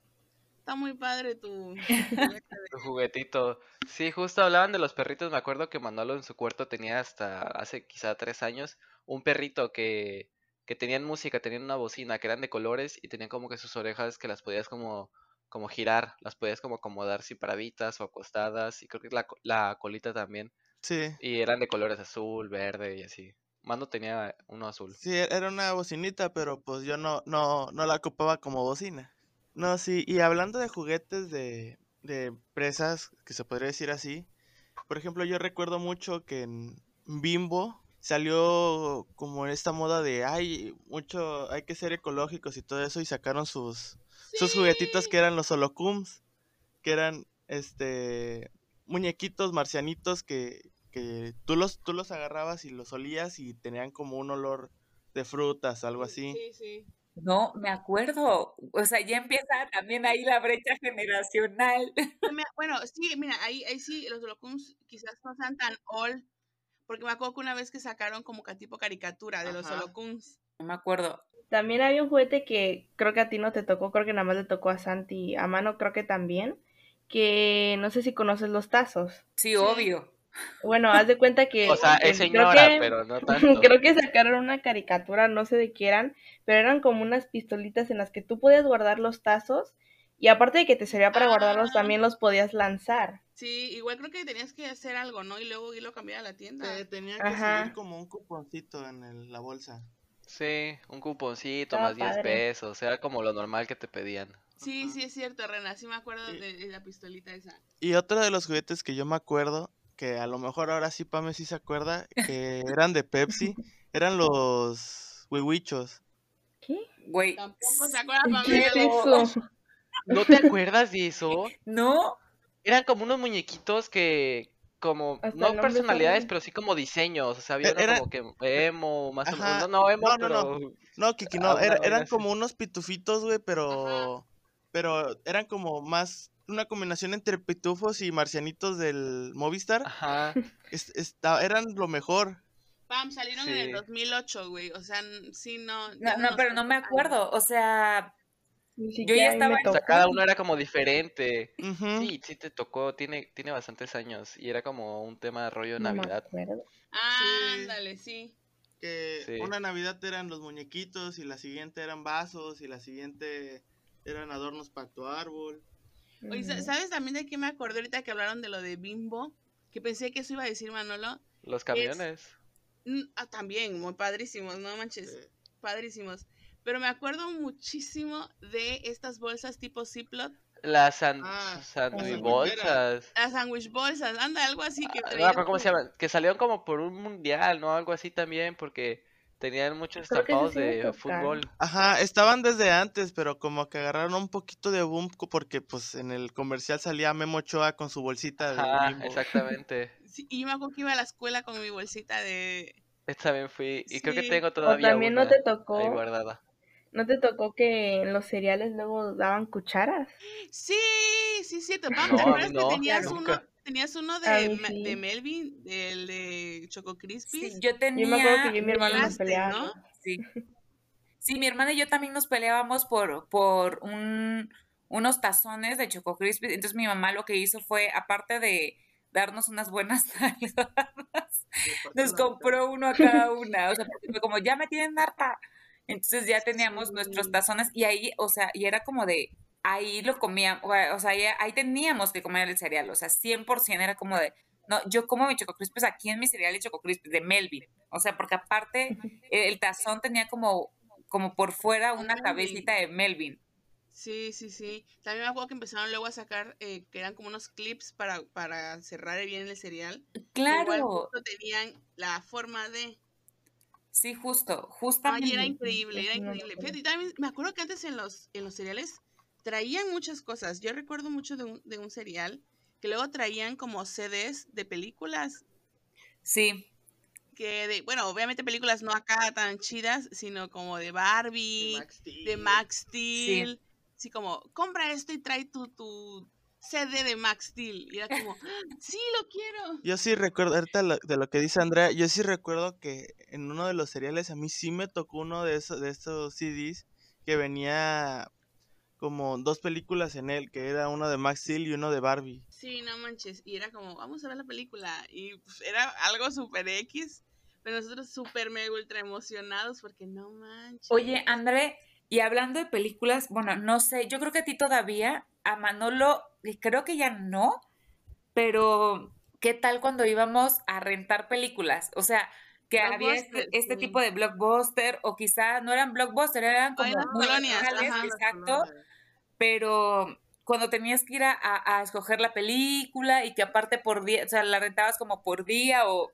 está 0.57 0.75
muy 0.75 0.95
padre 0.95 1.35
tu, 1.35 1.75
tu 2.71 2.79
juguetito. 2.79 3.59
Sí, 3.87 4.09
justo 4.09 4.41
hablaban 4.41 4.71
de 4.71 4.79
los 4.79 4.93
perritos. 4.93 5.31
Me 5.31 5.37
acuerdo 5.37 5.69
que 5.69 5.77
Manolo 5.77 6.15
en 6.15 6.23
su 6.23 6.35
cuarto 6.35 6.67
tenía 6.67 6.99
hasta 6.99 7.41
hace 7.43 7.85
quizá 7.85 8.15
tres 8.15 8.41
años 8.41 8.79
un 9.05 9.21
perrito 9.21 9.71
que, 9.71 10.31
que 10.65 10.73
tenían 10.73 11.03
música, 11.03 11.39
tenían 11.39 11.61
una 11.61 11.75
bocina, 11.75 12.17
que 12.17 12.25
eran 12.25 12.41
de 12.41 12.49
colores 12.49 12.97
y 13.03 13.07
tenían 13.07 13.29
como 13.29 13.49
que 13.49 13.57
sus 13.57 13.75
orejas 13.75 14.17
que 14.17 14.27
las 14.27 14.41
podías 14.41 14.67
como 14.67 15.11
como 15.49 15.67
girar, 15.67 16.15
las 16.21 16.35
podías 16.35 16.61
como 16.61 16.75
acomodar 16.75 17.21
si 17.21 17.35
paraditas 17.35 17.99
o 18.01 18.03
acostadas 18.03 18.83
y 18.83 18.87
creo 18.87 19.01
que 19.01 19.09
la, 19.09 19.25
la 19.43 19.77
colita 19.79 20.13
también. 20.13 20.51
Sí. 20.81 21.15
Y 21.19 21.39
eran 21.39 21.59
de 21.59 21.67
colores 21.67 21.99
azul, 21.99 22.49
verde 22.49 22.97
y 22.97 23.03
así. 23.03 23.33
Mando 23.61 23.89
tenía 23.89 24.35
uno 24.47 24.67
azul. 24.67 24.95
Sí, 24.95 25.13
e-, 25.15 25.27
era 25.31 25.47
una 25.47 25.73
bocinita, 25.73 26.33
pero 26.33 26.61
pues 26.61 26.83
yo 26.83 26.97
no, 26.97 27.23
no, 27.25 27.71
no 27.71 27.85
la 27.85 27.95
ocupaba 27.95 28.37
como 28.37 28.63
bocina. 28.63 29.13
No, 29.53 29.77
sí, 29.77 30.03
y 30.05 30.19
hablando 30.19 30.59
de 30.59 30.67
juguetes 30.67 31.31
de, 31.31 31.79
de 32.03 32.35
presas, 32.53 33.11
que 33.25 33.33
se 33.33 33.45
podría 33.45 33.67
decir 33.67 33.89
así, 33.89 34.27
por 34.87 34.97
ejemplo, 34.97 35.23
yo 35.25 35.39
recuerdo 35.39 35.79
mucho 35.79 36.25
que 36.25 36.43
en 36.43 36.75
Bimbo 37.05 37.81
salió 37.99 39.07
como 39.15 39.47
esta 39.47 39.71
moda 39.71 40.01
de, 40.03 40.25
ay, 40.25 40.75
mucho, 40.85 41.51
hay 41.51 41.63
que 41.63 41.73
ser 41.73 41.93
ecológicos 41.93 42.57
y 42.57 42.61
todo 42.61 42.83
eso, 42.83 43.01
y 43.01 43.05
sacaron 43.05 43.45
sus, 43.45 43.97
sus 44.35 44.53
juguetitos 44.53 45.07
que 45.07 45.17
eran 45.17 45.35
los 45.35 45.51
holocums, 45.51 46.23
que 46.81 46.91
eran, 46.91 47.25
este, 47.47 48.51
muñequitos 48.85 49.53
marcianitos 49.53 50.23
que, 50.23 50.71
que 50.91 51.33
tú 51.45 51.55
los, 51.55 51.79
tú 51.79 51.93
los 51.93 52.11
agarrabas 52.11 52.65
y 52.65 52.69
los 52.69 52.93
olías 52.93 53.39
y 53.39 53.53
tenían 53.53 53.91
como 53.91 54.17
un 54.17 54.31
olor 54.31 54.71
de 55.13 55.25
frutas, 55.25 55.83
algo 55.83 56.03
así. 56.03 56.33
Sí, 56.33 56.53
sí. 56.53 56.85
No, 57.15 57.53
me 57.55 57.69
acuerdo. 57.69 58.55
O 58.73 58.85
sea, 58.85 58.99
ya 58.99 59.17
empieza 59.17 59.69
también 59.71 60.05
ahí 60.05 60.23
la 60.23 60.39
brecha 60.39 60.75
generacional. 60.81 61.93
Bueno, 62.55 62.77
sí, 62.93 63.15
mira, 63.17 63.35
ahí, 63.41 63.63
ahí 63.65 63.79
sí, 63.79 64.07
los 64.09 64.21
Holocums 64.23 64.77
quizás 64.87 65.17
no 65.23 65.33
sean 65.35 65.55
tan 65.55 65.75
old, 65.85 66.25
porque 66.85 67.05
me 67.05 67.11
acuerdo 67.11 67.33
que 67.33 67.39
una 67.41 67.53
vez 67.53 67.71
que 67.71 67.79
sacaron 67.79 68.23
como 68.23 68.43
que 68.43 68.55
tipo 68.55 68.77
caricatura 68.77 69.43
de 69.43 69.53
los 69.53 69.65
Holocums. 69.69 70.39
No 70.59 70.65
me 70.65 70.73
acuerdo. 70.73 71.23
También 71.49 71.81
había 71.81 72.03
un 72.03 72.09
juguete 72.09 72.43
que 72.45 72.89
creo 72.95 73.13
que 73.13 73.19
a 73.21 73.29
ti 73.29 73.37
no 73.37 73.51
te 73.51 73.63
tocó, 73.63 73.91
creo 73.91 74.05
que 74.05 74.13
nada 74.13 74.23
más 74.25 74.35
le 74.35 74.43
tocó 74.45 74.69
a 74.69 74.77
Santi, 74.77 75.35
a 75.35 75.47
Mano 75.47 75.77
creo 75.77 75.93
que 75.93 76.03
también, 76.03 76.59
que 77.07 77.75
no 77.79 77.91
sé 77.91 78.01
si 78.01 78.13
conoces 78.13 78.49
los 78.49 78.69
tazos. 78.69 79.13
Sí, 79.35 79.55
obvio. 79.55 80.11
Bueno, 80.63 80.91
haz 80.91 81.07
de 81.07 81.17
cuenta 81.17 81.45
que... 81.47 81.69
O 81.69 81.75
sea, 81.75 81.95
es 81.97 82.17
señora, 82.17 82.67
pero 82.79 83.03
no 83.05 83.19
tanto. 83.25 83.61
Creo 83.61 83.79
que 83.79 83.93
sacaron 83.93 84.35
una 84.35 84.61
caricatura, 84.61 85.27
no 85.27 85.45
sé 85.45 85.55
de 85.55 85.71
qué 85.71 85.87
eran, 85.87 86.15
pero 86.45 86.59
eran 86.59 86.81
como 86.81 87.03
unas 87.03 87.27
pistolitas 87.27 87.91
en 87.91 87.99
las 87.99 88.11
que 88.11 88.21
tú 88.21 88.39
podías 88.39 88.65
guardar 88.65 88.99
los 88.99 89.21
tazos 89.21 89.75
y 90.17 90.29
aparte 90.29 90.59
de 90.59 90.65
que 90.65 90.75
te 90.77 90.87
servía 90.87 91.11
para 91.11 91.27
guardarlos, 91.27 91.69
Ah. 91.71 91.73
también 91.75 92.01
los 92.01 92.15
podías 92.17 92.53
lanzar. 92.53 93.21
Sí, 93.33 93.69
igual 93.75 93.97
creo 93.97 94.11
que 94.11 94.25
tenías 94.25 94.53
que 94.53 94.65
hacer 94.65 94.95
algo, 94.95 95.23
¿no? 95.23 95.39
Y 95.39 95.45
luego 95.47 95.73
irlo 95.73 95.89
a 95.89 95.93
cambiar 95.93 96.19
a 96.21 96.23
la 96.23 96.37
tienda. 96.37 96.73
Te- 96.75 96.85
tenía 96.85 97.17
que 97.17 97.23
Ajá. 97.27 97.57
salir 97.59 97.73
como 97.73 97.97
un 97.99 98.07
cuponcito 98.07 98.87
en 98.89 99.03
el- 99.03 99.31
la 99.31 99.39
bolsa. 99.41 99.83
Sí, 100.27 100.77
un 100.89 100.99
cuponcito 100.99 101.75
Estaba 101.75 101.89
más 101.89 101.95
10 101.95 102.09
padre. 102.09 102.23
pesos. 102.23 102.81
Era 102.81 102.99
como 102.99 103.21
lo 103.21 103.33
normal 103.33 103.67
que 103.67 103.75
te 103.75 103.87
pedían. 103.87 104.33
Sí, 104.57 104.89
sí 104.89 105.03
es 105.03 105.13
cierto, 105.13 105.45
Rena, 105.47 105.75
sí 105.75 105.85
me 105.87 105.95
acuerdo 105.95 106.25
de, 106.27 106.67
la 106.67 106.83
pistolita 106.83 107.33
esa. 107.33 107.59
Y 107.79 107.93
otro 107.93 108.19
de 108.19 108.31
los 108.31 108.45
juguetes 108.45 108.83
que 108.83 108.95
yo 108.95 109.05
me 109.05 109.15
acuerdo, 109.15 109.69
que 109.95 110.17
a 110.17 110.27
lo 110.27 110.39
mejor 110.39 110.71
ahora 110.71 110.91
sí 110.91 111.05
Pame 111.05 111.33
sí 111.33 111.45
se 111.45 111.55
acuerda, 111.55 112.07
que 112.15 112.61
eran 112.67 112.93
de 112.93 113.03
Pepsi, 113.03 113.53
eran 113.93 114.17
los 114.17 115.27
huihuichos. 115.29 116.01
¿Qué? 116.61 116.79
Güey. 117.07 117.35
Tampoco 117.35 117.87
se 117.89 117.97
acuerda 117.97 118.43
¿Qué 118.45 118.67
es? 118.67 119.35
¿No 120.05 120.25
te 120.25 120.37
acuerdas 120.37 120.91
de 120.91 121.07
eso? 121.07 121.45
No, 121.65 122.17
Eran 122.63 122.83
como 122.83 123.03
unos 123.03 123.19
muñequitos 123.19 123.89
que, 123.89 124.51
como, 124.85 125.19
Hasta 125.21 125.37
no 125.37 125.61
personalidades, 125.61 126.25
pero 126.25 126.39
sí 126.41 126.51
como 126.51 126.75
diseños. 126.75 127.37
O 127.37 127.41
sea, 127.41 127.55
había 127.55 127.69
E- 127.69 127.73
uno 127.73 127.81
era- 127.81 127.99
como 127.99 128.09
que 128.37 128.65
emo, 128.67 129.11
más 129.13 129.27
o 129.33 129.35
menos. 129.37 129.61
No, 129.61 129.67
no 129.67 129.89
emo, 129.89 130.07
No, 130.07 130.17
no, 130.17 130.29
no. 130.29 130.57
pero. 130.57 130.73
No, 130.97 131.13
Kiki, 131.15 131.37
Ah, 131.37 131.41
no, 131.41 131.51
una 131.55 131.63
era- 131.65 131.77
eran 131.83 132.01
así. 132.03 132.09
como 132.09 132.31
unos 132.31 132.53
pitufitos, 132.53 133.23
güey, 133.23 133.39
pero... 133.39 134.25
Pero 134.71 135.17
eran 135.25 135.45
como 135.45 135.81
más 135.81 136.31
una 136.47 136.65
combinación 136.65 137.13
entre 137.13 137.37
pitufos 137.37 138.01
y 138.01 138.11
marcianitos 138.11 138.77
del 138.77 139.31
Movistar. 139.35 139.83
Ajá. 139.85 140.33
Es- 140.71 141.15
eran 141.41 141.75
lo 141.75 141.87
mejor. 141.87 142.43
Pam, 142.87 143.11
salieron 143.11 143.47
en 143.49 143.57
el 143.57 143.65
Sí. 143.67 143.71
2008, 143.73 144.49
güey. 144.49 144.71
O 144.71 144.81
sea, 144.81 145.01
sí, 145.33 145.57
no. 145.59 145.93
no, 145.95 146.17
no, 146.17 146.29
pero 146.35 146.53
no 146.53 146.63
me 146.65 146.75
acuerdo. 146.75 147.29
O 147.31 147.39
sea, 147.41 148.13
Yo 148.77 149.15
ya 149.15 149.31
estaba 149.33 149.55
O 149.65 149.71
sea, 149.71 149.81
cada 149.81 150.07
uno 150.09 150.21
era 150.21 150.35
como 150.35 150.55
diferente. 150.57 151.53
Sí, 151.99 152.21
sí 152.23 152.35
te 152.35 152.49
tocó, 152.49 152.93
tiene, 152.93 153.31
tiene 153.33 153.51
bastantes 153.51 153.95
años. 153.95 154.37
Y 154.37 154.49
era 154.49 154.61
como 154.61 155.03
un 155.03 155.17
tema 155.17 155.45
de 155.45 155.49
rollo 155.49 155.73
de 155.75 155.79
No 155.79 155.93
Navidad. 155.93 156.25
Ah, 156.91 157.17
Sí. 157.19 157.61
Ándale, 157.61 157.97
sí. 157.97 158.35
Que 158.81 159.23
Sí. 159.25 159.39
una 159.39 159.59
Navidad 159.59 160.03
eran 160.03 160.29
los 160.29 160.41
muñequitos 160.41 161.19
y 161.19 161.23
la 161.23 161.37
siguiente 161.37 161.81
eran 161.81 162.03
vasos 162.03 162.61
y 162.61 162.67
la 162.67 162.79
siguiente 162.81 163.63
eran 164.03 164.31
adornos 164.31 164.69
para 164.69 164.89
tu 164.89 165.05
árbol. 165.07 165.63
Oye. 166.29 166.43
¿sabes 166.61 166.89
también 166.89 167.13
de 167.13 167.25
qué 167.25 167.37
me 167.37 167.47
acordé 167.47 167.79
ahorita 167.79 168.01
que 168.01 168.11
hablaron 168.11 168.41
de 168.41 168.49
lo 168.49 168.61
de 168.61 168.75
Bimbo? 168.75 169.33
Que 169.71 169.81
pensé 169.81 170.11
que 170.11 170.19
eso 170.19 170.33
iba 170.33 170.43
a 170.43 170.47
decir 170.47 170.71
Manolo. 170.71 171.19
Los 171.43 171.63
camiones. 171.63 172.27
Ah, 173.15 173.25
también, 173.25 173.79
muy 173.79 173.93
padrísimos, 173.93 174.59
no 174.59 174.75
manches. 174.77 175.29
Padrísimos. 175.61 176.25
Pero 176.65 176.79
me 176.79 176.87
acuerdo 176.87 177.31
muchísimo 177.31 178.27
de 178.41 178.81
estas 178.85 179.19
bolsas 179.19 179.59
tipo 179.59 179.85
Ziploc, 179.85 180.33
Las 180.63 180.95
san 180.95 181.21
Ah, 181.21 181.61
sandwich 181.63 182.19
bolsas. 182.19 183.13
las 183.15 183.31
sandwich 183.33 183.71
bolsas, 183.71 184.17
anda, 184.17 184.45
algo 184.45 184.63
así 184.63 184.91
que 184.91 185.01
Ah, 185.03 185.09
No 185.13 185.17
me 185.17 185.27
traían 185.27 185.29
acuerdo 185.29 185.45
cómo 185.47 185.59
se 185.59 185.69
llaman. 185.69 185.91
Que 185.97 186.09
salieron 186.09 186.37
como 186.37 186.65
por 186.65 186.79
un 186.79 186.95
mundial, 187.01 187.59
¿no? 187.59 187.73
Algo 187.75 187.91
así 187.93 188.11
también, 188.11 188.55
porque 188.55 189.03
tenían 189.39 189.77
muchos 189.77 190.09
me 190.11 190.19
de 190.53 190.91
fútbol. 190.93 191.41
Ajá, 191.59 192.01
estaban 192.01 192.41
desde 192.41 192.71
antes, 192.71 193.11
pero 193.13 193.39
como 193.39 193.69
que 193.69 193.77
agarraron 193.79 194.13
un 194.15 194.29
poquito 194.29 194.71
de 194.71 194.83
boom 194.83 195.09
porque 195.29 195.61
pues 195.61 195.95
en 195.95 196.11
el 196.11 196.33
comercial 196.33 196.79
salía 196.79 197.13
Memo 197.13 197.37
Ochoa 197.39 197.73
con 197.75 197.89
su 197.89 198.01
bolsita 198.01 198.55
de 198.55 198.63
Ajá, 198.63 198.79
Bimbo. 198.79 199.07
exactamente. 199.07 199.91
Sí, 200.07 200.27
y 200.29 200.41
yo 200.41 200.47
me 200.47 200.53
acuerdo 200.53 200.73
que 200.75 200.81
iba 200.81 200.91
a 200.93 200.95
la 200.95 201.01
escuela 201.01 201.43
con 201.43 201.59
mi 201.61 201.69
bolsita 201.69 202.21
de... 202.21 202.73
Esta 203.07 203.23
también 203.25 203.49
fui. 203.49 203.83
Y 203.89 204.01
creo 204.01 204.13
que 204.15 204.23
tengo 204.23 204.51
O 204.51 204.53
todavía 204.53 204.77
también 204.79 205.13
no 205.13 205.27
te 205.27 205.41
ahí 205.73 205.87
tocó, 205.87 205.89
guardada. 205.89 206.41
No 206.95 207.05
te 207.05 207.17
tocó 207.17 207.53
que 207.53 208.01
en 208.01 208.13
los 208.13 208.25
cereales 208.25 208.71
luego 208.73 209.13
daban 209.13 209.45
cucharas. 209.45 210.07
Sí, 210.49 210.73
sí, 211.43 211.61
cierto. 211.61 211.89
Pam, 211.89 212.09
No, 212.09 212.15
¿te 212.15 212.21
acuerdas 212.21 212.51
no, 212.51 212.69
que 212.69 212.75
tenías 212.75 213.05
nunca. 213.05 213.33
uno, 213.33 213.41
tenías 213.63 213.95
uno 213.95 214.19
de, 214.19 214.49
mí 214.49 214.55
Ma- 214.55 214.67
sí. 214.69 214.83
de 214.83 214.95
Melvin, 214.95 215.63
del 215.63 216.07
de 216.07 216.65
Choco 216.69 216.97
Crispies? 216.97 217.53
sí, 217.53 217.59
yo 217.61 217.75
tenía. 217.77 218.05
Yo 218.05 218.09
me 218.11 218.21
acuerdo 218.21 218.43
que 218.43 218.49
yo 218.51 218.57
y 218.57 218.61
mi 218.65 218.71
hermano 218.71 218.97
nos 218.99 219.17
peleábamos. 219.17 219.75
¿no? 219.75 219.83
Sí. 220.01 220.19
Sí, 221.19 221.39
mi 221.39 221.47
hermana 221.47 221.73
y 221.73 221.77
yo 221.77 221.87
también 221.87 222.13
nos 222.13 222.27
peleábamos 222.27 222.85
por, 222.85 223.27
por 223.29 223.79
un, 223.81 224.53
unos 224.89 225.21
tazones 225.21 225.77
de 225.77 225.87
Choco 225.89 226.17
Crispy. 226.17 226.47
Entonces 226.53 226.75
mi 226.75 226.85
mamá 226.85 227.11
lo 227.11 227.25
que 227.25 227.35
hizo 227.35 227.59
fue, 227.61 227.89
aparte 227.93 228.39
de 228.39 228.77
darnos 229.11 229.49
unas 229.49 229.71
buenas 229.71 230.05
nalgadas, 230.21 231.47
nos 231.95 232.13
compró 232.13 232.69
uno 232.71 232.87
a 232.87 232.93
cada 232.93 233.31
una. 233.31 233.71
O 233.71 233.75
sea, 233.75 233.85
porque 233.85 234.11
fue 234.11 234.21
como, 234.21 234.37
ya 234.37 234.55
me 234.55 234.67
tienen 234.67 234.97
harta. 234.99 235.39
Entonces 235.87 236.27
ya 236.27 236.41
teníamos 236.41 236.91
nuestros 236.91 237.31
tazones 237.31 237.69
y 237.73 237.83
ahí, 237.83 238.11
o 238.17 238.29
sea, 238.29 238.49
y 238.53 238.65
era 238.65 238.83
como 238.83 239.05
de, 239.05 239.29
ahí 239.63 240.01
lo 240.01 240.17
comíamos, 240.19 240.63
o 240.63 240.99
sea, 240.99 241.11
ahí, 241.11 241.23
ahí 241.39 241.53
teníamos 241.53 242.11
que 242.11 242.21
comer 242.23 242.49
el 242.49 242.57
cereal. 242.57 242.89
O 242.89 242.95
sea, 242.95 243.09
100% 243.09 243.81
era 243.81 243.95
como 243.95 244.17
de, 244.17 244.33
no, 244.67 244.79
yo 244.87 245.07
como 245.07 245.27
mi 245.27 245.35
Choco 245.35 245.53
Crispy 245.53 245.85
aquí 245.85 246.09
en 246.09 246.19
mi 246.19 246.27
cereal 246.27 246.55
y 246.55 246.59
Choco 246.59 246.81
Crispy 246.81 247.09
de 247.09 247.21
Melvin. 247.21 247.65
O 247.89 247.99
sea, 247.99 248.17
porque 248.17 248.35
aparte 248.35 248.97
el, 249.29 249.43
el 249.43 249.59
tazón 249.59 250.01
tenía 250.01 250.27
como, 250.27 250.71
como 251.07 251.35
por 251.35 251.51
fuera 251.51 251.93
una 251.93 252.15
cabecita 252.15 252.73
de 252.73 252.87
Melvin. 252.87 253.39
Sí, 253.95 254.33
sí, 254.33 254.49
sí. 254.49 254.85
También 255.03 255.23
me 255.23 255.29
acuerdo 255.29 255.47
que 255.47 255.53
empezaron 255.53 255.89
luego 255.89 256.05
a 256.05 256.11
sacar, 256.11 256.57
eh, 256.59 256.83
que 256.91 256.99
eran 256.99 257.15
como 257.15 257.29
unos 257.29 257.47
clips 257.47 257.93
para, 257.93 258.21
para 258.33 258.81
cerrar 258.81 259.25
bien 259.25 259.47
el 259.47 259.55
cereal. 259.55 260.05
Igual 260.13 260.65
Claro, 260.65 260.87
justo 260.89 261.23
tenían 261.23 261.81
la 261.95 262.21
forma 262.21 262.67
de... 262.67 262.99
sí, 263.95 264.13
justo, 264.13 264.67
Ay, 264.69 264.77
justamente. 264.79 265.33
era 265.33 265.45
increíble, 265.45 266.03
era 266.03 266.15
increíble. 266.15 266.55
Fíjate, 266.57 266.79
y 266.79 266.83
también 266.83 267.13
me 267.17 267.27
acuerdo 267.27 267.53
que 267.53 267.61
antes 267.61 267.83
en 267.85 267.95
los, 267.95 268.29
en 268.33 268.43
los 268.43 268.55
cereales 268.55 269.01
traían 269.43 269.89
muchas 269.91 270.21
cosas. 270.21 270.59
Yo 270.59 270.73
recuerdo 270.73 271.09
mucho 271.09 271.37
de 271.37 271.45
un, 271.45 271.61
de 271.63 271.77
un 271.77 271.89
cereal 271.89 272.43
que 272.81 272.89
luego 272.89 273.09
traían 273.09 273.55
como 273.55 273.85
CDs 273.85 274.47
de 274.53 274.65
películas. 274.65 275.45
Sí, 276.23 276.67
Que 277.35 277.67
de, 277.67 277.81
bueno, 277.83 278.07
obviamente 278.09 278.43
películas 278.43 278.81
no 278.81 278.91
acá 278.91 279.31
tan 279.33 279.59
chidas, 279.59 280.09
sino 280.11 280.49
como 280.49 280.77
de 280.77 280.91
Barbie, 280.91 281.75
Max 281.77 281.95
Steel. 281.95 282.25
de 282.25 282.37
Max 282.37 282.75
Steel. 282.89 283.61
Así 283.95 284.09
como, 284.09 284.41
compra 284.53 284.91
esto 284.91 285.13
y 285.13 285.19
trae 285.19 285.45
tu, 285.45 285.69
tu 285.69 286.29
CD 286.69 287.03
de 287.03 287.15
Max 287.15 287.45
Steel. 287.47 287.87
Y 287.91 287.97
era 287.97 288.07
como, 288.07 288.31
"Ah, 288.31 288.75
sí, 288.79 288.97
lo 289.21 289.27
quiero. 289.27 289.79
Yo 289.83 289.97
sí 289.97 290.15
recuerdo, 290.15 290.55
ahorita 290.55 290.83
lo- 290.83 290.97
de 291.03 291.17
lo 291.17 291.29
que 291.29 291.39
dice 291.39 291.61
Andrea, 291.61 291.91
yo 291.91 292.07
sí 292.09 292.21
recuerdo 292.21 292.79
que 292.79 293.07
en 293.29 293.49
uno 293.51 293.67
de 293.67 293.73
los 293.73 293.89
cereales 293.89 294.29
a 294.31 294.35
mí 294.35 294.49
sí 294.49 294.71
me 294.71 294.87
tocó 294.87 295.19
uno 295.19 295.43
de 295.43 295.55
esos, 295.55 295.79
de 295.81 295.89
estos 295.89 296.35
CDs 296.35 296.85
que 297.25 297.35
venía 297.37 298.31
como 298.97 299.37
dos 299.37 299.59
películas 299.59 300.15
en 300.15 300.29
él, 300.29 300.49
que 300.51 300.67
era 300.69 300.87
uno 300.89 301.09
de 301.09 301.17
Max 301.17 301.41
Steel 301.41 301.67
y 301.67 301.73
uno 301.73 301.91
de 301.91 301.99
Barbie. 301.99 302.43
Sí, 302.49 302.81
no 302.81 302.97
manches. 302.99 303.41
Y 303.45 303.57
era 303.57 303.69
como, 303.71 303.95
vamos 303.95 304.23
a 304.23 304.29
ver 304.29 304.37
la 304.37 304.43
película. 304.45 305.05
Y 305.09 305.37
pues, 305.39 305.61
era 305.61 305.89
algo 306.07 306.31
super 306.31 306.67
X. 306.67 307.23
Pero 307.63 307.77
nosotros 307.81 308.09
súper 308.09 308.51
mega 308.51 308.71
ultra 308.71 308.99
emocionados 308.99 309.81
porque 309.81 310.05
no 310.05 310.29
manches. 310.31 310.87
Oye, 310.91 311.23
André, 311.27 311.77
y 312.09 312.19
hablando 312.19 312.59
de 312.59 312.67
películas, 312.67 313.27
bueno, 313.29 313.55
no 313.57 313.79
sé, 313.79 314.07
yo 314.07 314.19
creo 314.19 314.31
que 314.31 314.39
a 314.39 314.45
ti 314.45 314.55
todavía, 314.55 315.27
a 315.45 315.55
Manolo, 315.55 316.23
creo 316.59 316.83
que 316.83 316.97
ya 316.97 317.11
no, 317.11 317.61
pero 318.33 319.13
¿qué 319.39 319.53
tal 319.53 319.79
cuando 319.79 320.05
íbamos 320.05 320.57
a 320.67 320.79
rentar 320.81 321.27
películas? 321.29 321.91
O 321.95 322.01
sea, 322.01 322.29
que 322.67 322.79
había 322.81 323.13
este, 323.13 323.47
este 323.51 323.77
tipo 323.77 324.01
de 324.01 324.11
blockbuster, 324.11 324.99
o 325.03 325.15
quizá 325.15 325.61
no 325.61 325.71
eran 325.71 325.93
blockbuster, 325.93 326.43
eran 326.43 326.75
como 326.75 326.93
colonias, 327.13 327.63
exacto, 328.03 328.63
pero 329.37 330.19
cuando 330.43 330.69
tenías 330.69 331.03
que 331.03 331.15
ir 331.15 331.23
a, 331.23 331.81
escoger 331.83 332.19
la 332.19 332.33
película 332.33 333.23
y 333.23 333.33
que 333.33 333.43
aparte 333.43 333.77
por 333.77 334.03
día, 334.03 334.23
o 334.25 334.27
sea, 334.27 334.43
la 334.43 334.59
rentabas 334.59 334.97
como 334.97 335.21
por 335.23 335.45
día 335.45 335.87
o... 335.87 336.11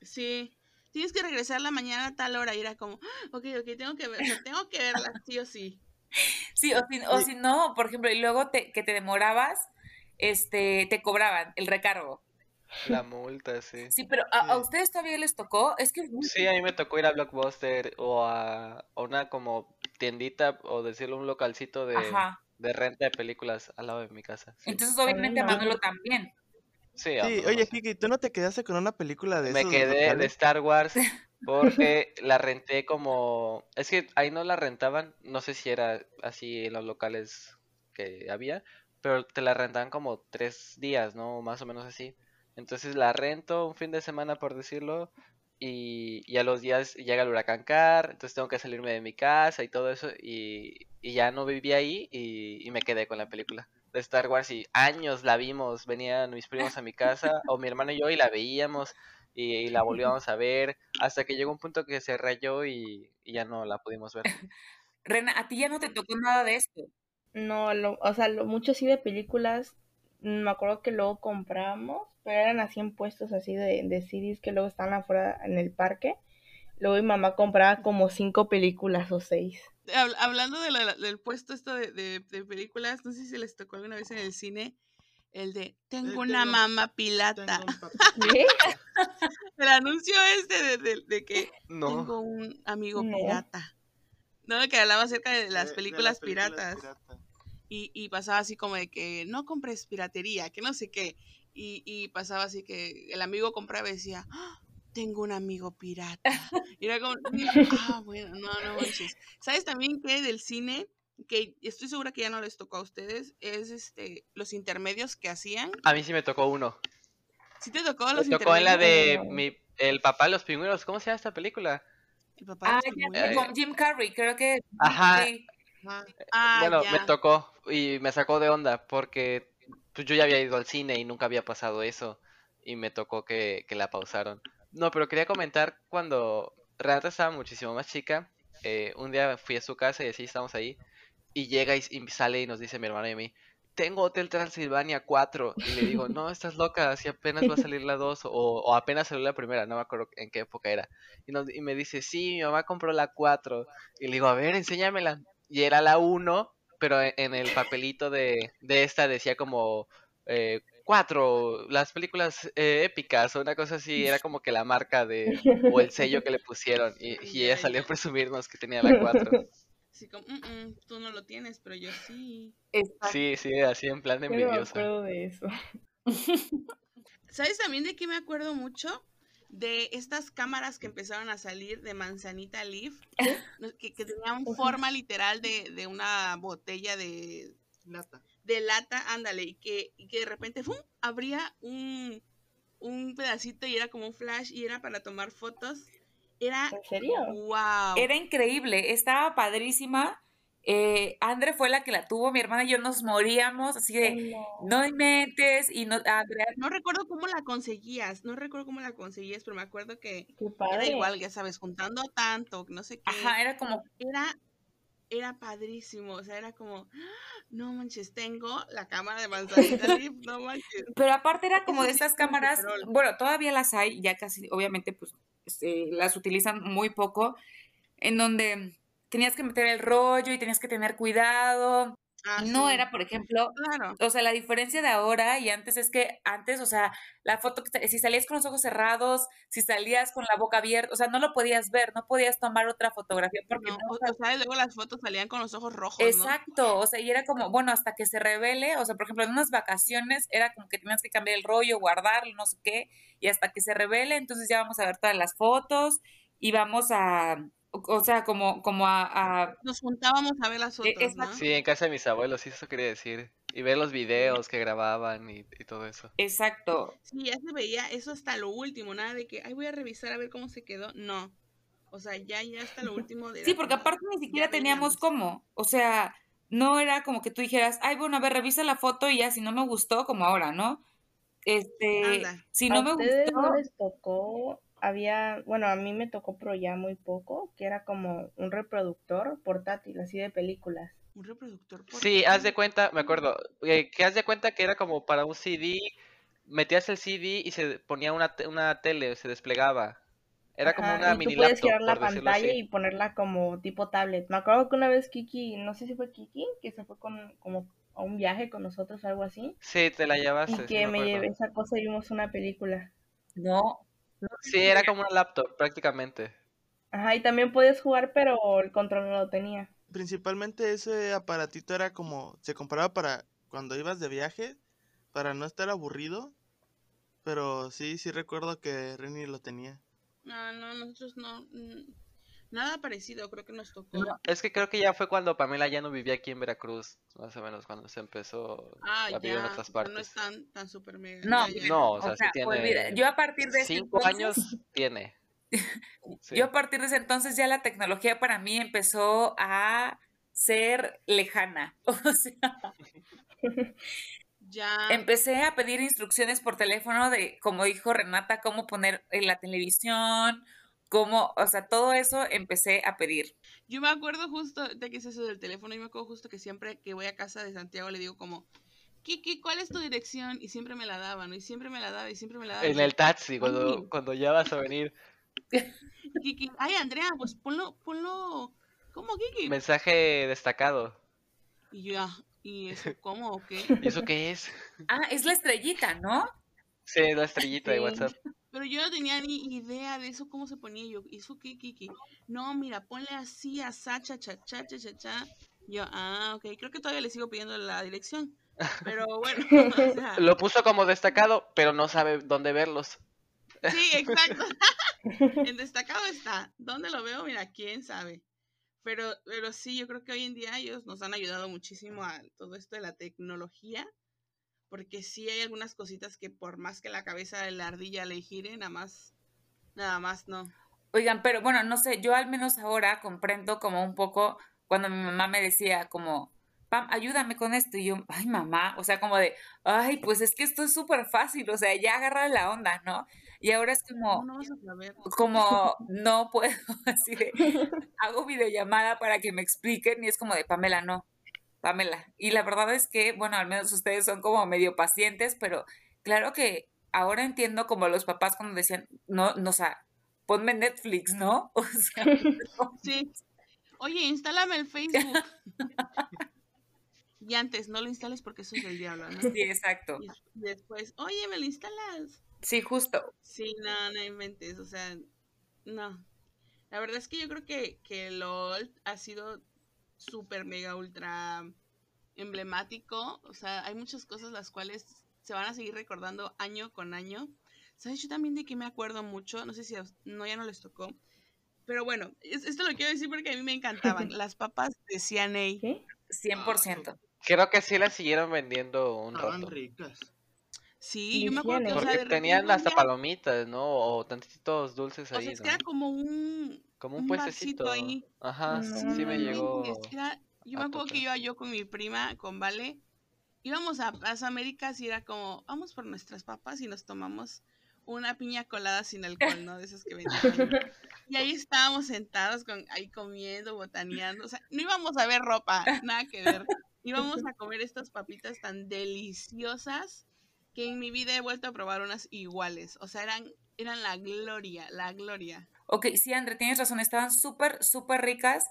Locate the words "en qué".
150.16-150.40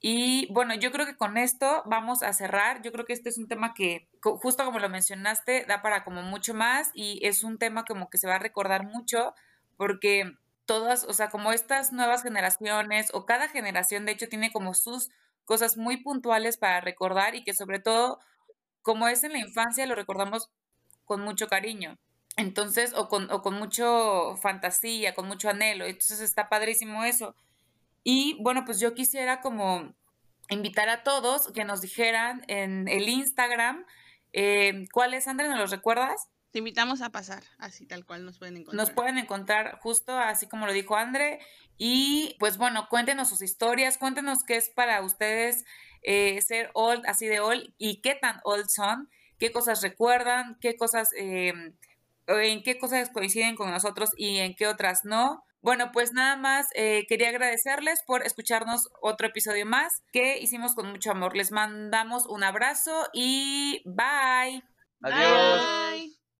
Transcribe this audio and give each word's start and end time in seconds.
Y 0.00 0.46
bueno, 0.52 0.72
yo 0.76 0.92
creo 0.92 1.04
que 1.04 1.16
con 1.16 1.36
esto 1.36 1.82
vamos 1.84 2.22
a 2.22 2.32
cerrar. 2.32 2.80
Yo 2.82 2.92
creo 2.92 3.04
que 3.04 3.12
este 3.12 3.28
es 3.28 3.38
un 3.38 3.48
tema 3.48 3.74
que, 3.74 4.08
justo 4.22 4.64
como 4.64 4.78
lo 4.78 4.88
mencionaste, 4.88 5.64
da 5.66 5.82
para 5.82 6.04
como 6.04 6.22
mucho 6.22 6.54
más 6.54 6.92
y 6.94 7.18
es 7.26 7.42
un 7.42 7.58
tema 7.58 7.84
como 7.84 8.08
que 8.08 8.18
se 8.18 8.28
va 8.28 8.36
a 8.36 8.38
recordar 8.38 8.84
mucho 8.84 9.34
porque 9.76 10.32
todas, 10.64 11.02
o 11.02 11.12
sea, 11.12 11.28
como 11.28 11.50
estas 11.50 11.92
nuevas 11.92 12.22
generaciones 12.22 13.08
o 13.14 13.26
cada 13.26 13.48
generación 13.48 14.06
de 14.06 14.12
hecho 14.12 14.28
tiene 14.28 14.52
como 14.52 14.72
sus 14.74 15.10
cosas 15.44 15.76
muy 15.76 15.96
puntuales 15.96 16.56
para 16.56 16.80
recordar 16.80 17.34
y 17.34 17.42
que 17.42 17.52
sobre 17.52 17.80
todo, 17.80 18.20
como 18.82 19.08
es 19.08 19.24
en 19.24 19.32
la 19.32 19.40
infancia, 19.40 19.86
lo 19.86 19.96
recordamos 19.96 20.52
con 21.04 21.20
mucho 21.22 21.48
cariño. 21.48 21.98
Entonces, 22.40 22.94
o 22.94 23.08
con, 23.08 23.30
o 23.30 23.42
con 23.42 23.54
mucho 23.54 24.36
fantasía, 24.40 25.14
con 25.14 25.28
mucho 25.28 25.50
anhelo. 25.50 25.84
Entonces 25.84 26.20
está 26.20 26.48
padrísimo 26.48 27.04
eso. 27.04 27.34
Y 28.02 28.38
bueno, 28.40 28.64
pues 28.64 28.80
yo 28.80 28.94
quisiera 28.94 29.42
como 29.42 29.94
invitar 30.48 30.88
a 30.88 31.02
todos 31.02 31.52
que 31.52 31.64
nos 31.64 31.82
dijeran 31.82 32.42
en 32.48 32.88
el 32.88 33.08
Instagram 33.08 33.84
eh, 34.32 34.86
cuáles, 34.92 35.28
André, 35.28 35.48
¿nos 35.48 35.58
los 35.58 35.70
recuerdas? 35.70 36.28
Te 36.50 36.58
invitamos 36.58 37.02
a 37.02 37.10
pasar, 37.10 37.44
así 37.58 37.86
tal 37.86 38.04
cual 38.06 38.24
nos 38.24 38.38
pueden 38.38 38.56
encontrar. 38.56 38.76
Nos 38.76 38.90
pueden 38.94 39.18
encontrar 39.18 39.78
justo 39.80 40.18
así 40.18 40.48
como 40.48 40.66
lo 40.66 40.72
dijo 40.72 40.96
André. 40.96 41.40
Y 41.76 42.36
pues 42.40 42.56
bueno, 42.56 42.88
cuéntenos 42.88 43.28
sus 43.28 43.42
historias, 43.42 43.98
cuéntenos 43.98 44.44
qué 44.44 44.56
es 44.56 44.70
para 44.70 45.02
ustedes 45.02 45.64
eh, 46.02 46.40
ser 46.40 46.70
old, 46.72 47.04
así 47.06 47.26
de 47.26 47.40
old, 47.40 47.72
y 47.76 48.00
qué 48.00 48.14
tan 48.14 48.40
old 48.44 48.68
son 48.68 49.08
qué 49.40 49.50
cosas 49.50 49.82
recuerdan, 49.82 50.56
qué 50.60 50.76
cosas, 50.76 51.08
eh, 51.16 51.72
en 52.38 52.62
qué 52.62 52.78
cosas 52.78 53.10
coinciden 53.10 53.56
con 53.56 53.70
nosotros 53.70 54.10
y 54.16 54.38
en 54.38 54.54
qué 54.54 54.66
otras 54.66 55.00
no. 55.04 55.42
Bueno, 55.62 55.90
pues 55.92 56.12
nada 56.12 56.36
más 56.36 56.68
eh, 56.74 57.04
quería 57.08 57.28
agradecerles 57.28 58.00
por 58.06 58.24
escucharnos 58.24 58.88
otro 59.02 59.26
episodio 59.26 59.66
más 59.66 59.92
que 60.12 60.38
hicimos 60.38 60.74
con 60.74 60.90
mucho 60.90 61.10
amor. 61.10 61.36
Les 61.36 61.52
mandamos 61.52 62.26
un 62.26 62.44
abrazo 62.44 63.08
y 63.12 63.82
bye. 63.84 64.62
Adiós. 65.02 66.19